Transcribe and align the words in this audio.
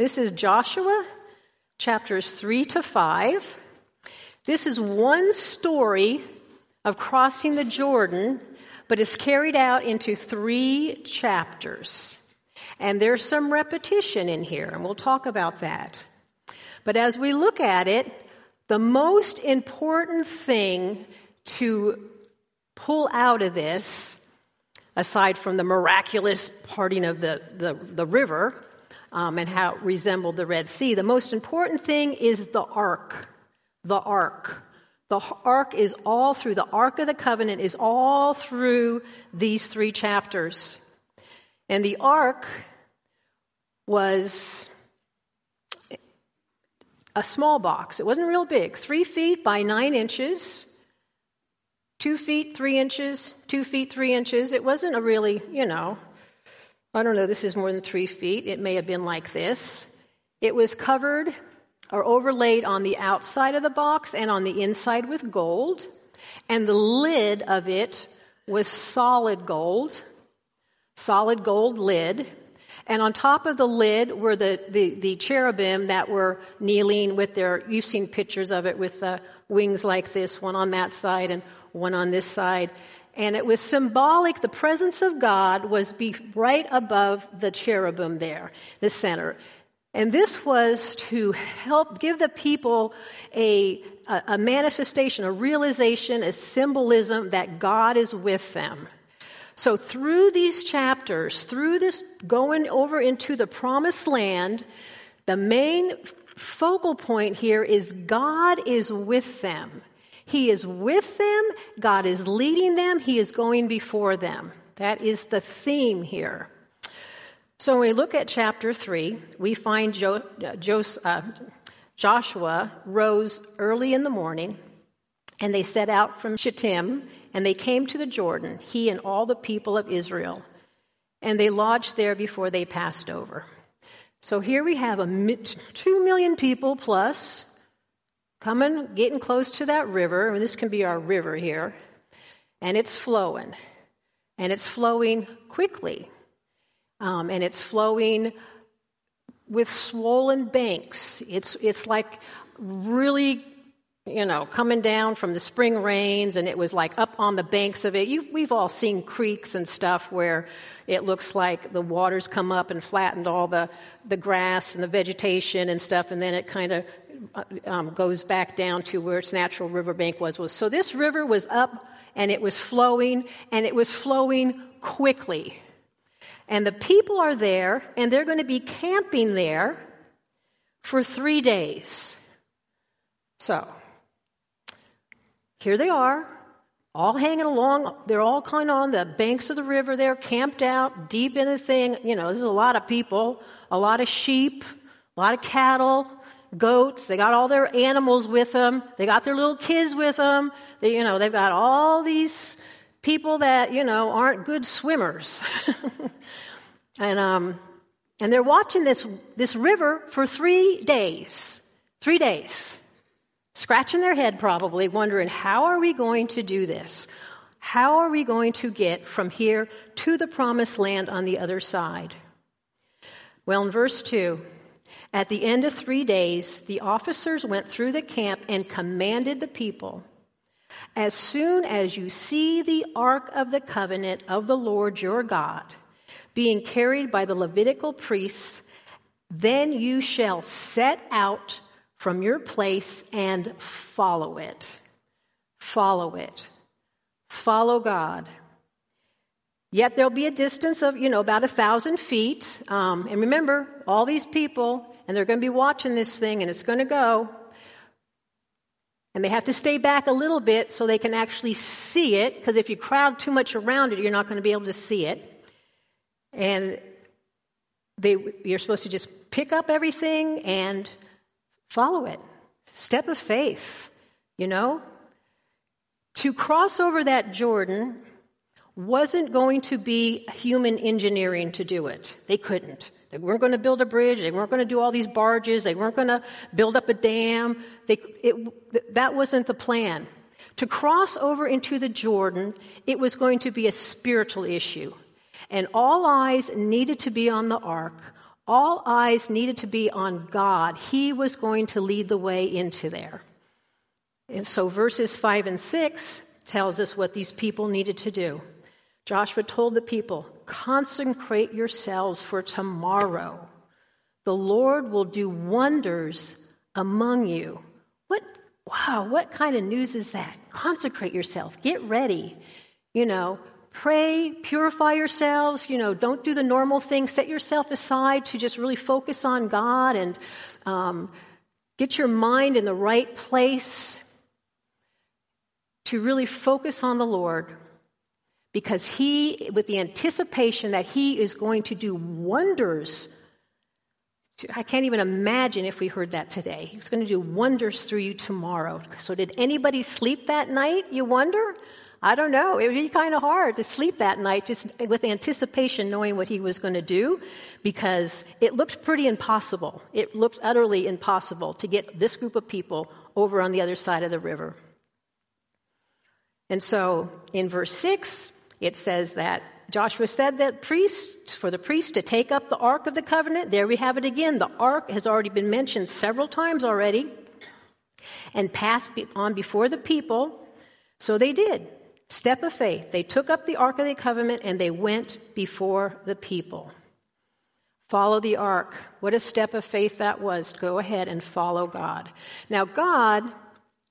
This 0.00 0.16
is 0.16 0.32
Joshua 0.32 1.04
chapters 1.76 2.32
3 2.32 2.64
to 2.64 2.82
5. 2.82 3.56
This 4.46 4.66
is 4.66 4.80
one 4.80 5.34
story 5.34 6.22
of 6.86 6.96
crossing 6.96 7.54
the 7.54 7.66
Jordan, 7.66 8.40
but 8.88 8.98
it's 8.98 9.14
carried 9.16 9.56
out 9.56 9.84
into 9.84 10.16
three 10.16 11.02
chapters. 11.04 12.16
And 12.78 12.98
there's 12.98 13.22
some 13.22 13.52
repetition 13.52 14.30
in 14.30 14.42
here, 14.42 14.70
and 14.72 14.82
we'll 14.82 14.94
talk 14.94 15.26
about 15.26 15.58
that. 15.58 16.02
But 16.84 16.96
as 16.96 17.18
we 17.18 17.34
look 17.34 17.60
at 17.60 17.86
it, 17.86 18.10
the 18.68 18.78
most 18.78 19.38
important 19.38 20.26
thing 20.26 21.04
to 21.44 22.08
pull 22.74 23.10
out 23.12 23.42
of 23.42 23.52
this, 23.52 24.18
aside 24.96 25.36
from 25.36 25.58
the 25.58 25.64
miraculous 25.64 26.50
parting 26.68 27.04
of 27.04 27.20
the, 27.20 27.42
the, 27.54 27.74
the 27.74 28.06
river 28.06 28.54
um, 29.12 29.38
and 29.38 29.48
how 29.48 29.74
it 29.74 29.82
resembled 29.82 30.36
the 30.36 30.46
Red 30.46 30.68
Sea, 30.68 30.94
the 30.94 31.02
most 31.02 31.32
important 31.32 31.82
thing 31.82 32.14
is 32.14 32.48
the 32.48 32.62
ark. 32.62 33.28
The 33.84 33.98
ark. 33.98 34.62
The 35.08 35.20
ark 35.44 35.74
is 35.74 35.94
all 36.06 36.34
through, 36.34 36.54
the 36.54 36.68
ark 36.72 37.00
of 37.00 37.06
the 37.06 37.14
covenant 37.14 37.60
is 37.60 37.76
all 37.78 38.32
through 38.34 39.02
these 39.34 39.66
three 39.66 39.90
chapters. 39.90 40.78
And 41.68 41.84
the 41.84 41.96
ark 41.98 42.46
was 43.88 44.70
a 47.16 47.24
small 47.24 47.58
box. 47.58 47.98
It 47.98 48.06
wasn't 48.06 48.28
real 48.28 48.44
big, 48.44 48.76
three 48.76 49.02
feet 49.02 49.42
by 49.42 49.62
nine 49.62 49.94
inches, 49.94 50.66
two 51.98 52.16
feet, 52.16 52.56
three 52.56 52.78
inches, 52.78 53.34
two 53.48 53.64
feet, 53.64 53.92
three 53.92 54.14
inches. 54.14 54.52
It 54.52 54.62
wasn't 54.62 54.94
a 54.94 55.02
really, 55.02 55.42
you 55.50 55.66
know, 55.66 55.98
I 56.92 57.04
don't 57.04 57.14
know, 57.14 57.26
this 57.26 57.44
is 57.44 57.54
more 57.54 57.70
than 57.70 57.82
three 57.82 58.06
feet. 58.06 58.46
It 58.48 58.58
may 58.58 58.74
have 58.74 58.86
been 58.86 59.04
like 59.04 59.32
this. 59.32 59.86
It 60.40 60.54
was 60.54 60.74
covered 60.74 61.32
or 61.92 62.04
overlaid 62.04 62.64
on 62.64 62.82
the 62.82 62.98
outside 62.98 63.54
of 63.54 63.62
the 63.62 63.70
box 63.70 64.12
and 64.12 64.30
on 64.30 64.42
the 64.42 64.62
inside 64.62 65.08
with 65.08 65.30
gold. 65.30 65.86
And 66.48 66.66
the 66.66 66.74
lid 66.74 67.42
of 67.42 67.68
it 67.68 68.08
was 68.48 68.66
solid 68.66 69.46
gold, 69.46 70.02
solid 70.96 71.44
gold 71.44 71.78
lid. 71.78 72.26
And 72.88 73.00
on 73.00 73.12
top 73.12 73.46
of 73.46 73.56
the 73.56 73.68
lid 73.68 74.10
were 74.10 74.34
the, 74.34 74.60
the, 74.68 74.94
the, 74.94 75.14
cherubim 75.14 75.86
that 75.86 76.08
were 76.08 76.40
kneeling 76.58 77.14
with 77.14 77.34
their, 77.34 77.62
you've 77.70 77.84
seen 77.84 78.08
pictures 78.08 78.50
of 78.50 78.66
it 78.66 78.76
with 78.76 78.98
the 78.98 79.20
wings 79.48 79.84
like 79.84 80.12
this, 80.12 80.42
one 80.42 80.56
on 80.56 80.72
that 80.72 80.92
side 80.92 81.30
and 81.30 81.42
one 81.70 81.94
on 81.94 82.10
this 82.10 82.26
side. 82.26 82.70
And 83.16 83.36
it 83.36 83.44
was 83.44 83.60
symbolic, 83.60 84.40
the 84.40 84.48
presence 84.48 85.02
of 85.02 85.18
God 85.18 85.64
was 85.64 85.92
be 85.92 86.14
right 86.34 86.66
above 86.70 87.26
the 87.38 87.50
cherubim 87.50 88.18
there, 88.18 88.52
the 88.80 88.90
center. 88.90 89.36
And 89.92 90.12
this 90.12 90.44
was 90.44 90.94
to 90.96 91.32
help 91.32 91.98
give 91.98 92.20
the 92.20 92.28
people 92.28 92.94
a, 93.34 93.82
a, 94.06 94.22
a 94.28 94.38
manifestation, 94.38 95.24
a 95.24 95.32
realization, 95.32 96.22
a 96.22 96.32
symbolism 96.32 97.30
that 97.30 97.58
God 97.58 97.96
is 97.96 98.14
with 98.14 98.52
them. 98.54 98.86
So 99.56 99.76
through 99.76 100.30
these 100.30 100.62
chapters, 100.64 101.42
through 101.42 101.80
this 101.80 102.02
going 102.26 102.68
over 102.68 103.00
into 103.00 103.34
the 103.34 103.48
promised 103.48 104.06
land, 104.06 104.64
the 105.26 105.36
main 105.36 105.92
focal 106.36 106.94
point 106.94 107.36
here 107.36 107.62
is 107.62 107.92
God 107.92 108.66
is 108.66 108.92
with 108.92 109.42
them. 109.42 109.82
He 110.30 110.50
is 110.50 110.64
with 110.64 111.18
them. 111.18 111.42
God 111.80 112.06
is 112.06 112.28
leading 112.28 112.76
them. 112.76 113.00
He 113.00 113.18
is 113.18 113.32
going 113.32 113.66
before 113.66 114.16
them. 114.16 114.52
That 114.76 115.02
is 115.02 115.24
the 115.24 115.40
theme 115.40 116.04
here. 116.04 116.48
So 117.58 117.72
when 117.72 117.80
we 117.80 117.92
look 117.92 118.14
at 118.14 118.28
chapter 118.28 118.72
3, 118.72 119.20
we 119.40 119.54
find 119.54 119.92
jo- 119.92 120.22
jo- 120.60 120.84
uh, 121.04 121.22
Joshua 121.96 122.70
rose 122.86 123.42
early 123.58 123.92
in 123.92 124.04
the 124.04 124.10
morning, 124.10 124.56
and 125.40 125.52
they 125.52 125.64
set 125.64 125.88
out 125.88 126.20
from 126.20 126.36
Shittim, 126.36 127.08
and 127.34 127.44
they 127.44 127.52
came 127.52 127.86
to 127.88 127.98
the 127.98 128.06
Jordan, 128.06 128.60
he 128.60 128.88
and 128.88 129.00
all 129.00 129.26
the 129.26 129.34
people 129.34 129.76
of 129.76 129.90
Israel, 129.90 130.44
and 131.22 131.40
they 131.40 131.50
lodged 131.50 131.96
there 131.96 132.14
before 132.14 132.50
they 132.50 132.64
passed 132.64 133.10
over. 133.10 133.44
So 134.22 134.38
here 134.38 134.62
we 134.62 134.76
have 134.76 135.00
a 135.00 135.36
two 135.74 136.04
million 136.04 136.36
people 136.36 136.76
plus 136.76 137.44
coming, 138.40 138.88
getting 138.94 139.20
close 139.20 139.50
to 139.52 139.66
that 139.66 139.88
river. 139.88 140.28
And 140.28 140.42
this 140.42 140.56
can 140.56 140.68
be 140.68 140.84
our 140.84 140.98
river 140.98 141.36
here, 141.36 141.74
and 142.60 142.76
it's 142.76 142.96
flowing, 142.96 143.54
and 144.38 144.52
it's 144.52 144.66
flowing 144.66 145.26
quickly. 145.48 146.10
Um, 147.02 147.30
and 147.30 147.42
it's 147.42 147.62
flowing 147.62 148.32
with 149.48 149.72
swollen 149.72 150.44
banks. 150.44 151.22
It's, 151.26 151.56
it's 151.62 151.86
like 151.86 152.20
really, 152.58 153.42
you 154.04 154.26
know, 154.26 154.44
coming 154.44 154.82
down 154.82 155.14
from 155.14 155.32
the 155.32 155.40
spring 155.40 155.82
rains, 155.82 156.36
and 156.36 156.46
it 156.46 156.58
was 156.58 156.74
like 156.74 156.98
up 156.98 157.14
on 157.18 157.36
the 157.36 157.42
banks 157.42 157.86
of 157.86 157.96
it. 157.96 158.06
You've, 158.06 158.30
we've 158.32 158.52
all 158.52 158.68
seen 158.68 159.02
creeks 159.02 159.54
and 159.54 159.66
stuff 159.66 160.12
where 160.12 160.46
it 160.86 161.04
looks 161.04 161.34
like 161.34 161.72
the 161.72 161.80
waters 161.80 162.28
come 162.28 162.52
up 162.52 162.70
and 162.70 162.84
flattened 162.84 163.26
all 163.26 163.48
the, 163.48 163.70
the 164.06 164.18
grass 164.18 164.74
and 164.74 164.84
the 164.84 164.88
vegetation 164.88 165.70
and 165.70 165.80
stuff, 165.80 166.10
and 166.10 166.20
then 166.20 166.34
it 166.34 166.46
kind 166.46 166.70
of 166.70 166.84
um, 167.66 167.90
goes 167.90 168.24
back 168.24 168.56
down 168.56 168.82
to 168.84 169.00
where 169.00 169.18
its 169.18 169.32
natural 169.32 169.68
riverbank 169.68 170.20
was, 170.20 170.38
was. 170.38 170.52
So 170.52 170.68
this 170.68 170.94
river 170.94 171.24
was 171.24 171.46
up 171.48 171.86
and 172.14 172.30
it 172.30 172.40
was 172.40 172.58
flowing, 172.58 173.24
and 173.52 173.66
it 173.66 173.74
was 173.74 173.92
flowing 173.92 174.60
quickly. 174.80 175.56
And 176.48 176.66
the 176.66 176.72
people 176.72 177.20
are 177.20 177.36
there, 177.36 177.82
and 177.96 178.12
they're 178.12 178.24
going 178.24 178.38
to 178.38 178.44
be 178.44 178.60
camping 178.60 179.34
there 179.34 179.78
for 180.82 181.04
three 181.04 181.40
days. 181.40 182.16
So, 183.38 183.66
here 185.60 185.78
they 185.78 185.88
are, 185.88 186.26
all 186.94 187.16
hanging 187.16 187.46
along. 187.46 187.94
They're 188.06 188.20
all 188.20 188.42
kind 188.42 188.70
of 188.70 188.76
on 188.76 188.90
the 188.90 189.04
banks 189.04 189.50
of 189.50 189.56
the 189.56 189.62
river 189.62 189.96
there, 189.96 190.16
camped 190.16 190.62
out 190.62 191.08
deep 191.08 191.36
in 191.36 191.46
the 191.46 191.58
thing. 191.58 191.96
You 192.02 192.16
know, 192.16 192.26
there's 192.26 192.42
a 192.42 192.50
lot 192.50 192.76
of 192.76 192.88
people, 192.88 193.40
a 193.70 193.78
lot 193.78 194.00
of 194.00 194.08
sheep, 194.08 194.64
a 195.16 195.20
lot 195.20 195.34
of 195.34 195.42
cattle, 195.42 196.06
goats. 196.56 197.06
They 197.06 197.16
got 197.16 197.34
all 197.34 197.48
their 197.48 197.74
animals 197.74 198.26
with 198.26 198.52
them. 198.52 198.82
They 198.96 199.06
got 199.06 199.24
their 199.24 199.36
little 199.36 199.56
kids 199.56 199.94
with 199.94 200.16
them. 200.16 200.52
They, 200.80 200.96
you 200.96 201.04
know, 201.04 201.18
they've 201.18 201.32
got 201.32 201.52
all 201.52 202.02
these 202.02 202.56
people 203.02 203.38
that, 203.38 203.72
you 203.72 203.84
know, 203.84 204.10
aren't 204.10 204.44
good 204.44 204.66
swimmers. 204.66 205.42
and, 207.00 207.18
um, 207.18 207.58
and 208.20 208.32
they're 208.32 208.42
watching 208.42 208.84
this, 208.84 209.06
this 209.36 209.56
river 209.56 210.02
for 210.08 210.26
three 210.26 210.82
days. 210.82 211.60
Three 212.00 212.18
days. 212.18 212.78
Scratching 213.54 214.00
their 214.00 214.14
head 214.14 214.38
probably, 214.38 214.88
wondering, 214.88 215.28
how 215.28 215.64
are 215.64 215.78
we 215.78 215.92
going 215.92 216.28
to 216.28 216.42
do 216.42 216.66
this? 216.66 217.06
How 217.58 217.98
are 217.98 218.10
we 218.10 218.24
going 218.24 218.52
to 218.54 218.70
get 218.70 219.06
from 219.06 219.28
here 219.28 219.68
to 219.96 220.16
the 220.16 220.26
promised 220.26 220.78
land 220.78 221.08
on 221.08 221.24
the 221.24 221.38
other 221.38 221.60
side? 221.60 222.14
Well, 223.44 223.62
in 223.62 223.70
verse 223.70 224.02
2, 224.02 224.40
at 225.12 225.28
the 225.28 225.44
end 225.44 225.64
of 225.64 225.74
three 225.74 226.04
days, 226.04 226.60
the 226.60 226.80
officers 226.80 227.44
went 227.44 227.68
through 227.68 227.92
the 227.92 228.02
camp 228.02 228.40
and 228.48 228.68
commanded 228.68 229.40
the 229.40 229.48
people 229.48 230.04
as 230.96 231.14
soon 231.14 231.64
as 231.64 231.96
you 231.96 232.08
see 232.08 232.62
the 232.62 232.86
ark 232.96 233.30
of 233.34 233.50
the 233.50 233.60
covenant 233.60 234.24
of 234.28 234.46
the 234.46 234.56
Lord 234.56 235.00
your 235.00 235.22
God 235.22 235.64
being 236.34 236.62
carried 236.62 237.10
by 237.10 237.24
the 237.24 237.34
Levitical 237.34 237.92
priests, 237.92 238.62
then 239.30 239.72
you 239.72 240.00
shall 240.00 240.42
set 240.42 241.00
out 241.10 241.60
from 241.98 242.22
your 242.22 242.38
place 242.38 243.04
and 243.12 243.52
follow 243.58 244.38
it. 244.38 244.70
Follow 245.58 246.14
it. 246.14 246.46
Follow 247.28 247.80
God. 247.80 248.28
Yet 249.72 249.94
there'll 249.94 250.10
be 250.10 250.26
a 250.26 250.32
distance 250.32 250.82
of, 250.82 250.96
you 250.96 251.08
know, 251.08 251.20
about 251.20 251.44
a 251.44 251.48
thousand 251.48 252.00
feet. 252.00 252.60
Um, 252.68 253.06
and 253.08 253.20
remember, 253.20 253.68
all 253.86 254.04
these 254.04 254.26
people, 254.26 254.96
and 255.06 255.16
they're 255.16 255.24
going 255.24 255.38
to 255.38 255.44
be 255.44 255.48
watching 255.48 255.94
this 255.94 256.18
thing, 256.18 256.42
and 256.42 256.50
it's 256.50 256.64
going 256.64 256.80
to 256.80 256.84
go. 256.84 257.28
And 259.14 259.24
they 259.24 259.28
have 259.28 259.44
to 259.44 259.52
stay 259.52 259.78
back 259.78 260.08
a 260.08 260.12
little 260.12 260.40
bit 260.40 260.72
so 260.72 260.86
they 260.86 260.98
can 260.98 261.14
actually 261.14 261.54
see 261.54 262.16
it, 262.16 262.36
because 262.36 262.56
if 262.56 262.68
you 262.68 262.76
crowd 262.76 263.20
too 263.20 263.30
much 263.30 263.54
around 263.54 263.92
it, 263.92 264.00
you're 264.00 264.10
not 264.10 264.26
going 264.26 264.36
to 264.36 264.42
be 264.42 264.52
able 264.52 264.66
to 264.66 264.72
see 264.72 265.06
it. 265.06 265.44
And 266.32 266.80
they, 267.98 268.16
you're 268.44 268.58
supposed 268.58 268.82
to 268.84 268.88
just 268.88 269.30
pick 269.30 269.52
up 269.52 269.70
everything 269.70 270.40
and 270.40 270.90
follow 271.68 272.06
it. 272.06 272.18
Step 272.72 273.06
of 273.06 273.18
faith, 273.18 273.90
you 274.36 274.48
know? 274.48 274.80
To 276.16 276.32
cross 276.32 276.80
over 276.80 277.04
that 277.04 277.32
Jordan 277.32 278.00
wasn't 278.86 279.32
going 279.32 279.60
to 279.62 279.78
be 279.78 280.26
human 280.32 280.78
engineering 280.78 281.52
to 281.52 281.64
do 281.64 281.86
it. 281.86 282.16
They 282.26 282.38
couldn't. 282.38 282.90
They 283.10 283.18
weren't 283.18 283.40
going 283.40 283.52
to 283.52 283.58
build 283.58 283.80
a 283.80 283.86
bridge. 283.86 284.20
They 284.20 284.30
weren't 284.30 284.50
going 284.50 284.60
to 284.60 284.64
do 284.64 284.80
all 284.80 284.92
these 284.92 285.06
barges. 285.06 285.64
They 285.64 285.74
weren't 285.74 285.96
going 285.96 286.08
to 286.08 286.22
build 286.54 286.76
up 286.76 286.88
a 286.88 286.94
dam. 286.94 287.62
They, 287.86 287.98
it, 288.22 288.94
that 288.94 289.14
wasn't 289.14 289.46
the 289.46 289.54
plan. 289.54 290.06
To 290.56 290.66
cross 290.66 291.16
over 291.16 291.46
into 291.46 291.78
the 291.78 291.88
Jordan, 291.88 292.54
it 292.86 292.98
was 292.98 293.16
going 293.16 293.40
to 293.40 293.50
be 293.50 293.66
a 293.66 293.72
spiritual 293.72 294.44
issue. 294.44 294.92
And 295.50 295.66
all 295.74 296.06
eyes 296.06 296.50
needed 296.54 297.00
to 297.00 297.10
be 297.10 297.28
on 297.28 297.48
the 297.48 297.58
ark. 297.58 298.00
All 298.46 298.82
eyes 298.86 299.30
needed 299.30 299.58
to 299.58 299.66
be 299.66 299.90
on 299.90 300.26
God. 300.30 300.76
He 300.76 301.12
was 301.12 301.36
going 301.36 301.66
to 301.68 301.80
lead 301.80 302.08
the 302.08 302.18
way 302.18 302.44
into 302.44 302.90
there. 302.90 303.22
And 304.28 304.46
so 304.46 304.68
verses 304.68 305.16
5 305.16 305.46
and 305.48 305.58
6 305.58 306.22
tells 306.46 306.78
us 306.78 306.96
what 306.96 307.14
these 307.14 307.32
people 307.32 307.68
needed 307.68 307.98
to 307.98 308.10
do. 308.10 308.40
Joshua 309.10 309.42
told 309.42 309.74
the 309.74 309.80
people, 309.80 310.24
Consecrate 310.46 311.52
yourselves 311.52 312.22
for 312.22 312.42
tomorrow. 312.42 313.44
The 314.24 314.36
Lord 314.36 314.92
will 314.92 315.04
do 315.04 315.28
wonders 315.28 316.36
among 316.76 317.26
you. 317.26 317.58
What, 318.06 318.22
wow, 318.68 319.08
what 319.10 319.32
kind 319.32 319.56
of 319.56 319.64
news 319.64 319.96
is 319.96 320.12
that? 320.12 320.36
Consecrate 320.50 321.12
yourself. 321.12 321.60
Get 321.60 321.82
ready. 321.82 322.36
You 322.94 323.04
know, 323.04 323.40
pray, 323.72 324.30
purify 324.30 324.92
yourselves. 324.92 325.68
You 325.68 325.78
know, 325.78 325.92
don't 325.92 326.22
do 326.22 326.32
the 326.32 326.44
normal 326.44 326.78
thing. 326.78 327.08
Set 327.08 327.26
yourself 327.26 327.72
aside 327.72 328.26
to 328.26 328.38
just 328.38 328.58
really 328.58 328.76
focus 328.76 329.24
on 329.24 329.48
God 329.48 329.96
and 329.96 330.16
um, 330.66 331.10
get 331.78 331.98
your 331.98 332.06
mind 332.06 332.56
in 332.56 332.64
the 332.64 332.74
right 332.74 333.12
place 333.16 333.98
to 335.86 336.00
really 336.00 336.26
focus 336.26 336.84
on 336.84 336.98
the 336.98 337.06
Lord 337.06 337.56
because 338.52 338.86
He, 338.86 339.50
with 339.52 339.66
the 339.66 339.78
anticipation 339.78 340.72
that 340.72 340.86
He 340.86 341.20
is 341.20 341.34
going 341.34 341.62
to 341.64 341.74
do 341.74 341.94
wonders. 341.94 343.08
I 344.54 344.62
can't 344.62 344.86
even 344.86 345.00
imagine 345.00 345.66
if 345.66 345.80
we 345.80 345.88
heard 345.88 346.12
that 346.12 346.30
today. 346.30 346.70
He's 346.72 346.88
going 346.88 347.02
to 347.02 347.06
do 347.06 347.20
wonders 347.20 347.84
through 347.84 347.98
you 347.98 348.14
tomorrow. 348.14 348.80
So, 348.98 349.14
did 349.14 349.32
anybody 349.36 349.82
sleep 349.82 350.28
that 350.28 350.48
night, 350.48 350.84
you 350.90 351.04
wonder? 351.04 351.54
I 352.02 352.14
don't 352.14 352.30
know. 352.30 352.56
It 352.58 352.66
would 352.68 352.74
be 352.74 352.88
kind 352.88 353.14
of 353.14 353.20
hard 353.20 353.56
to 353.56 353.64
sleep 353.64 353.98
that 353.98 354.18
night 354.18 354.46
just 354.46 354.72
with 354.80 355.04
anticipation 355.04 355.90
knowing 355.90 356.16
what 356.16 356.28
he 356.28 356.40
was 356.40 356.58
going 356.58 356.72
to 356.72 356.82
do 356.82 357.20
because 357.62 358.24
it 358.40 358.54
looked 358.54 358.82
pretty 358.82 359.06
impossible. 359.06 359.82
It 359.92 360.14
looked 360.14 360.38
utterly 360.42 360.86
impossible 360.86 361.54
to 361.54 361.66
get 361.66 361.98
this 361.98 362.16
group 362.16 362.36
of 362.36 362.48
people 362.48 362.90
over 363.16 363.42
on 363.42 363.52
the 363.52 363.60
other 363.60 363.76
side 363.76 364.02
of 364.02 364.10
the 364.10 364.18
river. 364.18 364.56
And 366.48 366.62
so 366.62 367.10
in 367.34 367.50
verse 367.50 367.72
6, 367.72 368.32
it 368.60 368.76
says 368.76 369.14
that 369.14 369.42
Joshua 369.70 370.08
said 370.08 370.38
that 370.38 370.62
priests, 370.62 371.34
for 371.34 371.50
the 371.50 371.58
priest 371.58 371.94
to 371.94 372.02
take 372.02 372.32
up 372.32 372.48
the 372.48 372.56
Ark 372.56 372.86
of 372.86 372.94
the 372.94 373.02
Covenant, 373.02 373.50
there 373.50 373.66
we 373.66 373.76
have 373.76 373.96
it 373.96 374.04
again. 374.04 374.38
The 374.38 374.50
Ark 374.58 374.90
has 374.90 375.06
already 375.06 375.30
been 375.30 375.48
mentioned 375.48 375.88
several 375.88 376.28
times 376.28 376.64
already 376.64 377.12
and 378.34 378.52
passed 378.52 378.90
on 379.14 379.34
before 379.34 379.68
the 379.68 379.78
people. 379.78 380.44
So 380.98 381.18
they 381.18 381.32
did. 381.32 381.68
Step 382.08 382.42
of 382.42 382.52
faith. 382.52 382.90
They 382.90 383.04
took 383.04 383.30
up 383.30 383.46
the 383.46 383.56
Ark 383.56 383.78
of 383.78 383.86
the 383.86 383.94
Covenant 383.94 384.42
and 384.44 384.60
they 384.60 384.70
went 384.70 385.18
before 385.34 385.96
the 386.04 386.16
people. 386.16 386.72
Follow 387.88 388.20
the 388.20 388.36
Ark. 388.36 388.74
What 389.00 389.14
a 389.14 389.20
step 389.20 389.54
of 389.54 389.64
faith 389.64 389.98
that 389.98 390.20
was. 390.20 390.52
Go 390.52 390.78
ahead 390.78 391.06
and 391.06 391.22
follow 391.22 391.66
God. 391.66 392.10
Now, 392.48 392.64
God 392.64 393.22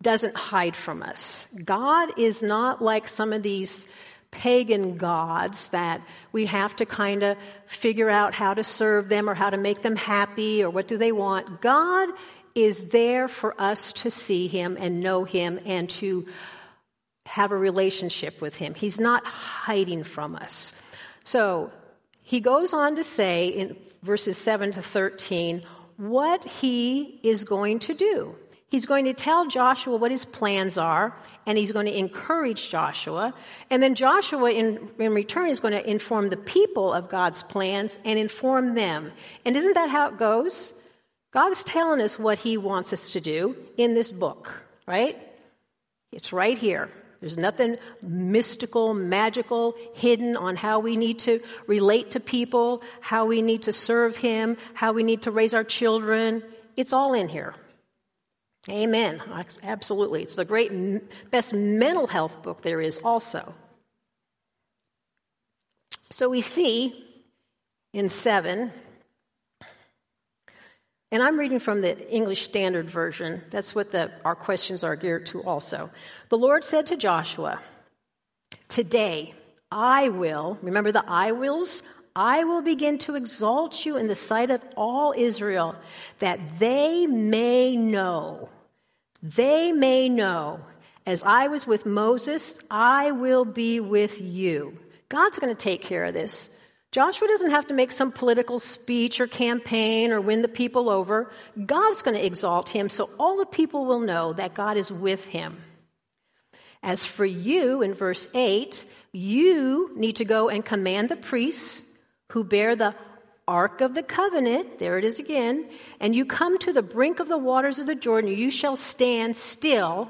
doesn't 0.02 0.36
hide 0.36 0.76
from 0.76 1.04
us. 1.04 1.48
God 1.66 2.18
is 2.18 2.42
not 2.42 2.82
like 2.82 3.08
some 3.08 3.34
of 3.34 3.44
these 3.44 3.88
pagan 4.32 4.98
gods 4.98 5.70
that 5.70 6.02
we 6.32 6.46
have 6.46 6.76
to 6.76 6.86
kind 6.86 7.24
of 7.24 7.38
figure 7.66 8.10
out 8.10 8.34
how 8.34 8.54
to 8.54 8.64
serve 8.64 9.10
them 9.10 9.30
or 9.30 9.34
how 9.34 9.50
to 9.50 9.58
make 9.58 9.82
them 9.82 9.96
happy 9.96 10.64
or 10.64 10.70
what 10.70 10.88
do 10.88 10.98
they 10.98 11.12
want. 11.12 11.62
God 11.62 12.10
is 12.56 12.86
there 12.86 13.28
for 13.28 13.60
us 13.60 13.94
to 13.94 14.12
see 14.12 14.48
him 14.48 14.78
and 14.80 15.02
know 15.02 15.24
him 15.24 15.60
and 15.66 15.90
to 15.90 16.28
have 17.26 17.52
a 17.52 17.58
relationship 17.58 18.42
with 18.42 18.56
him. 18.56 18.74
He's 18.74 19.00
not 19.00 19.26
hiding 19.26 20.04
from 20.04 20.36
us. 20.36 20.74
So 21.24 21.72
he 22.24 22.40
goes 22.40 22.74
on 22.74 22.96
to 22.96 23.04
say 23.04 23.48
in 23.48 23.78
verses 24.04 24.38
7 24.38 24.72
to 24.74 24.82
13 24.82 25.62
what 25.98 26.44
he 26.44 27.20
is 27.24 27.44
going 27.44 27.80
to 27.80 27.94
do. 27.94 28.36
He's 28.70 28.86
going 28.86 29.06
to 29.06 29.14
tell 29.14 29.48
Joshua 29.48 29.98
what 29.98 30.12
his 30.12 30.26
plans 30.26 30.78
are, 30.78 31.16
and 31.48 31.58
he's 31.58 31.72
going 31.72 31.88
to 31.88 31.98
encourage 31.98 32.70
Joshua. 32.70 33.34
And 33.72 33.82
then 33.82 33.96
Joshua, 33.96 34.52
in, 34.52 34.90
in 35.00 35.14
return, 35.14 35.50
is 35.50 35.60
going 35.60 35.74
to 35.74 35.90
inform 35.90 36.30
the 36.30 36.38
people 36.38 36.94
of 36.94 37.10
God's 37.10 37.42
plans 37.42 38.00
and 38.06 38.20
inform 38.20 38.76
them. 38.76 39.12
And 39.44 39.58
isn't 39.58 39.74
that 39.74 39.90
how 39.90 40.10
it 40.10 40.18
goes? 40.18 40.74
God's 41.32 41.64
telling 41.64 42.00
us 42.02 42.20
what 42.20 42.38
he 42.38 42.58
wants 42.58 42.94
us 42.94 43.10
to 43.10 43.22
do 43.22 43.56
in 43.78 43.96
this 43.96 44.12
book, 44.12 44.52
right? 44.88 45.18
It's 46.12 46.32
right 46.32 46.58
here. 46.58 46.90
There's 47.22 47.38
nothing 47.38 47.78
mystical, 48.02 48.94
magical, 48.94 49.76
hidden 49.94 50.38
on 50.38 50.56
how 50.56 50.80
we 50.80 50.96
need 50.96 51.20
to 51.20 51.42
relate 51.68 52.12
to 52.12 52.20
people, 52.20 52.82
how 53.02 53.26
we 53.26 53.42
need 53.42 53.64
to 53.64 53.74
serve 53.74 54.16
Him, 54.16 54.58
how 54.74 54.94
we 54.94 55.04
need 55.04 55.24
to 55.24 55.32
raise 55.32 55.54
our 55.54 55.66
children. 55.66 56.44
It's 56.78 56.94
all 56.94 57.14
in 57.14 57.28
here. 57.28 57.54
Amen. 58.68 59.22
Absolutely. 59.64 60.24
It's 60.24 60.36
the 60.36 60.46
great, 60.46 60.72
best 61.32 61.54
mental 61.54 62.08
health 62.08 62.42
book 62.44 62.62
there 62.62 62.82
is, 62.82 63.00
also. 63.00 63.54
So 66.10 66.30
we 66.30 66.42
see 66.42 67.06
in 67.94 68.10
7, 68.10 68.72
and 71.12 71.24
I'm 71.24 71.40
reading 71.40 71.60
from 71.60 71.82
the 71.82 72.14
English 72.14 72.44
Standard 72.44 72.90
Version. 72.90 73.42
That's 73.50 73.74
what 73.74 73.92
the, 73.92 74.12
our 74.26 74.36
questions 74.36 74.84
are 74.84 74.96
geared 74.96 75.28
to, 75.28 75.42
also. 75.44 75.90
The 76.30 76.38
Lord 76.38 76.66
said 76.66 76.88
to 76.88 76.98
Joshua, 76.98 77.60
Today 78.68 79.34
I 79.72 80.10
will, 80.10 80.58
remember 80.62 80.92
the 80.92 81.04
I 81.08 81.32
wills? 81.32 81.82
I 82.20 82.44
will 82.44 82.62
begin 82.62 82.98
to 83.00 83.16
exalt 83.16 83.86
you 83.86 83.96
in 83.96 84.08
the 84.08 84.16
sight 84.16 84.52
of 84.52 84.62
all 84.76 85.14
Israel, 85.16 85.74
that 86.20 86.60
they 86.60 87.08
may 87.08 87.78
know, 87.78 88.50
they 89.24 89.72
may 89.72 90.10
know, 90.10 90.60
as 91.06 91.24
I 91.24 91.48
was 91.48 91.66
with 91.66 91.86
Moses, 91.86 92.60
I 92.70 93.12
will 93.12 93.46
be 93.46 93.80
with 93.80 94.20
you. 94.20 94.78
God's 95.08 95.40
going 95.40 95.56
to 95.56 95.64
take 95.64 95.82
care 95.82 96.04
of 96.04 96.14
this. 96.14 96.50
Joshua 96.92 97.30
doesn't 97.30 97.52
have 97.52 97.68
to 97.68 97.74
make 97.74 97.94
some 97.94 98.12
political 98.12 98.60
speech 98.60 99.22
or 99.22 99.28
campaign 99.28 100.12
or 100.12 100.20
win 100.20 100.42
the 100.42 100.50
people 100.50 100.90
over. 100.90 101.32
God's 101.66 102.02
going 102.02 102.18
to 102.18 102.26
exalt 102.26 102.68
him 102.68 102.90
so 102.90 103.10
all 103.18 103.38
the 103.38 103.46
people 103.46 103.86
will 103.86 104.02
know 104.02 104.34
that 104.34 104.56
God 104.56 104.76
is 104.76 104.92
with 104.92 105.24
him. 105.24 105.62
As 106.84 107.06
for 107.06 107.26
you, 107.26 107.82
in 107.82 107.94
verse 107.94 108.28
8, 108.34 108.84
you 109.14 109.92
need 109.96 110.18
to 110.18 110.26
go 110.26 110.50
and 110.50 110.66
command 110.66 111.08
the 111.08 111.16
priests 111.16 111.86
who 112.32 112.44
bear 112.44 112.76
the 112.76 112.96
Ark 113.48 113.82
of 113.82 113.96
the 113.96 114.04
Covenant, 114.04 114.78
there 114.78 115.00
it 115.00 115.04
is 115.04 115.20
again, 115.20 115.68
and 116.00 116.16
you 116.16 116.24
come 116.26 116.60
to 116.60 116.72
the 116.72 116.84
brink 116.84 117.20
of 117.20 117.28
the 117.28 117.38
waters 117.38 117.80
of 117.80 117.88
the 117.88 117.96
Jordan, 117.96 118.32
you 118.32 118.52
shall 118.52 118.76
stand 118.76 119.36
still 119.36 120.10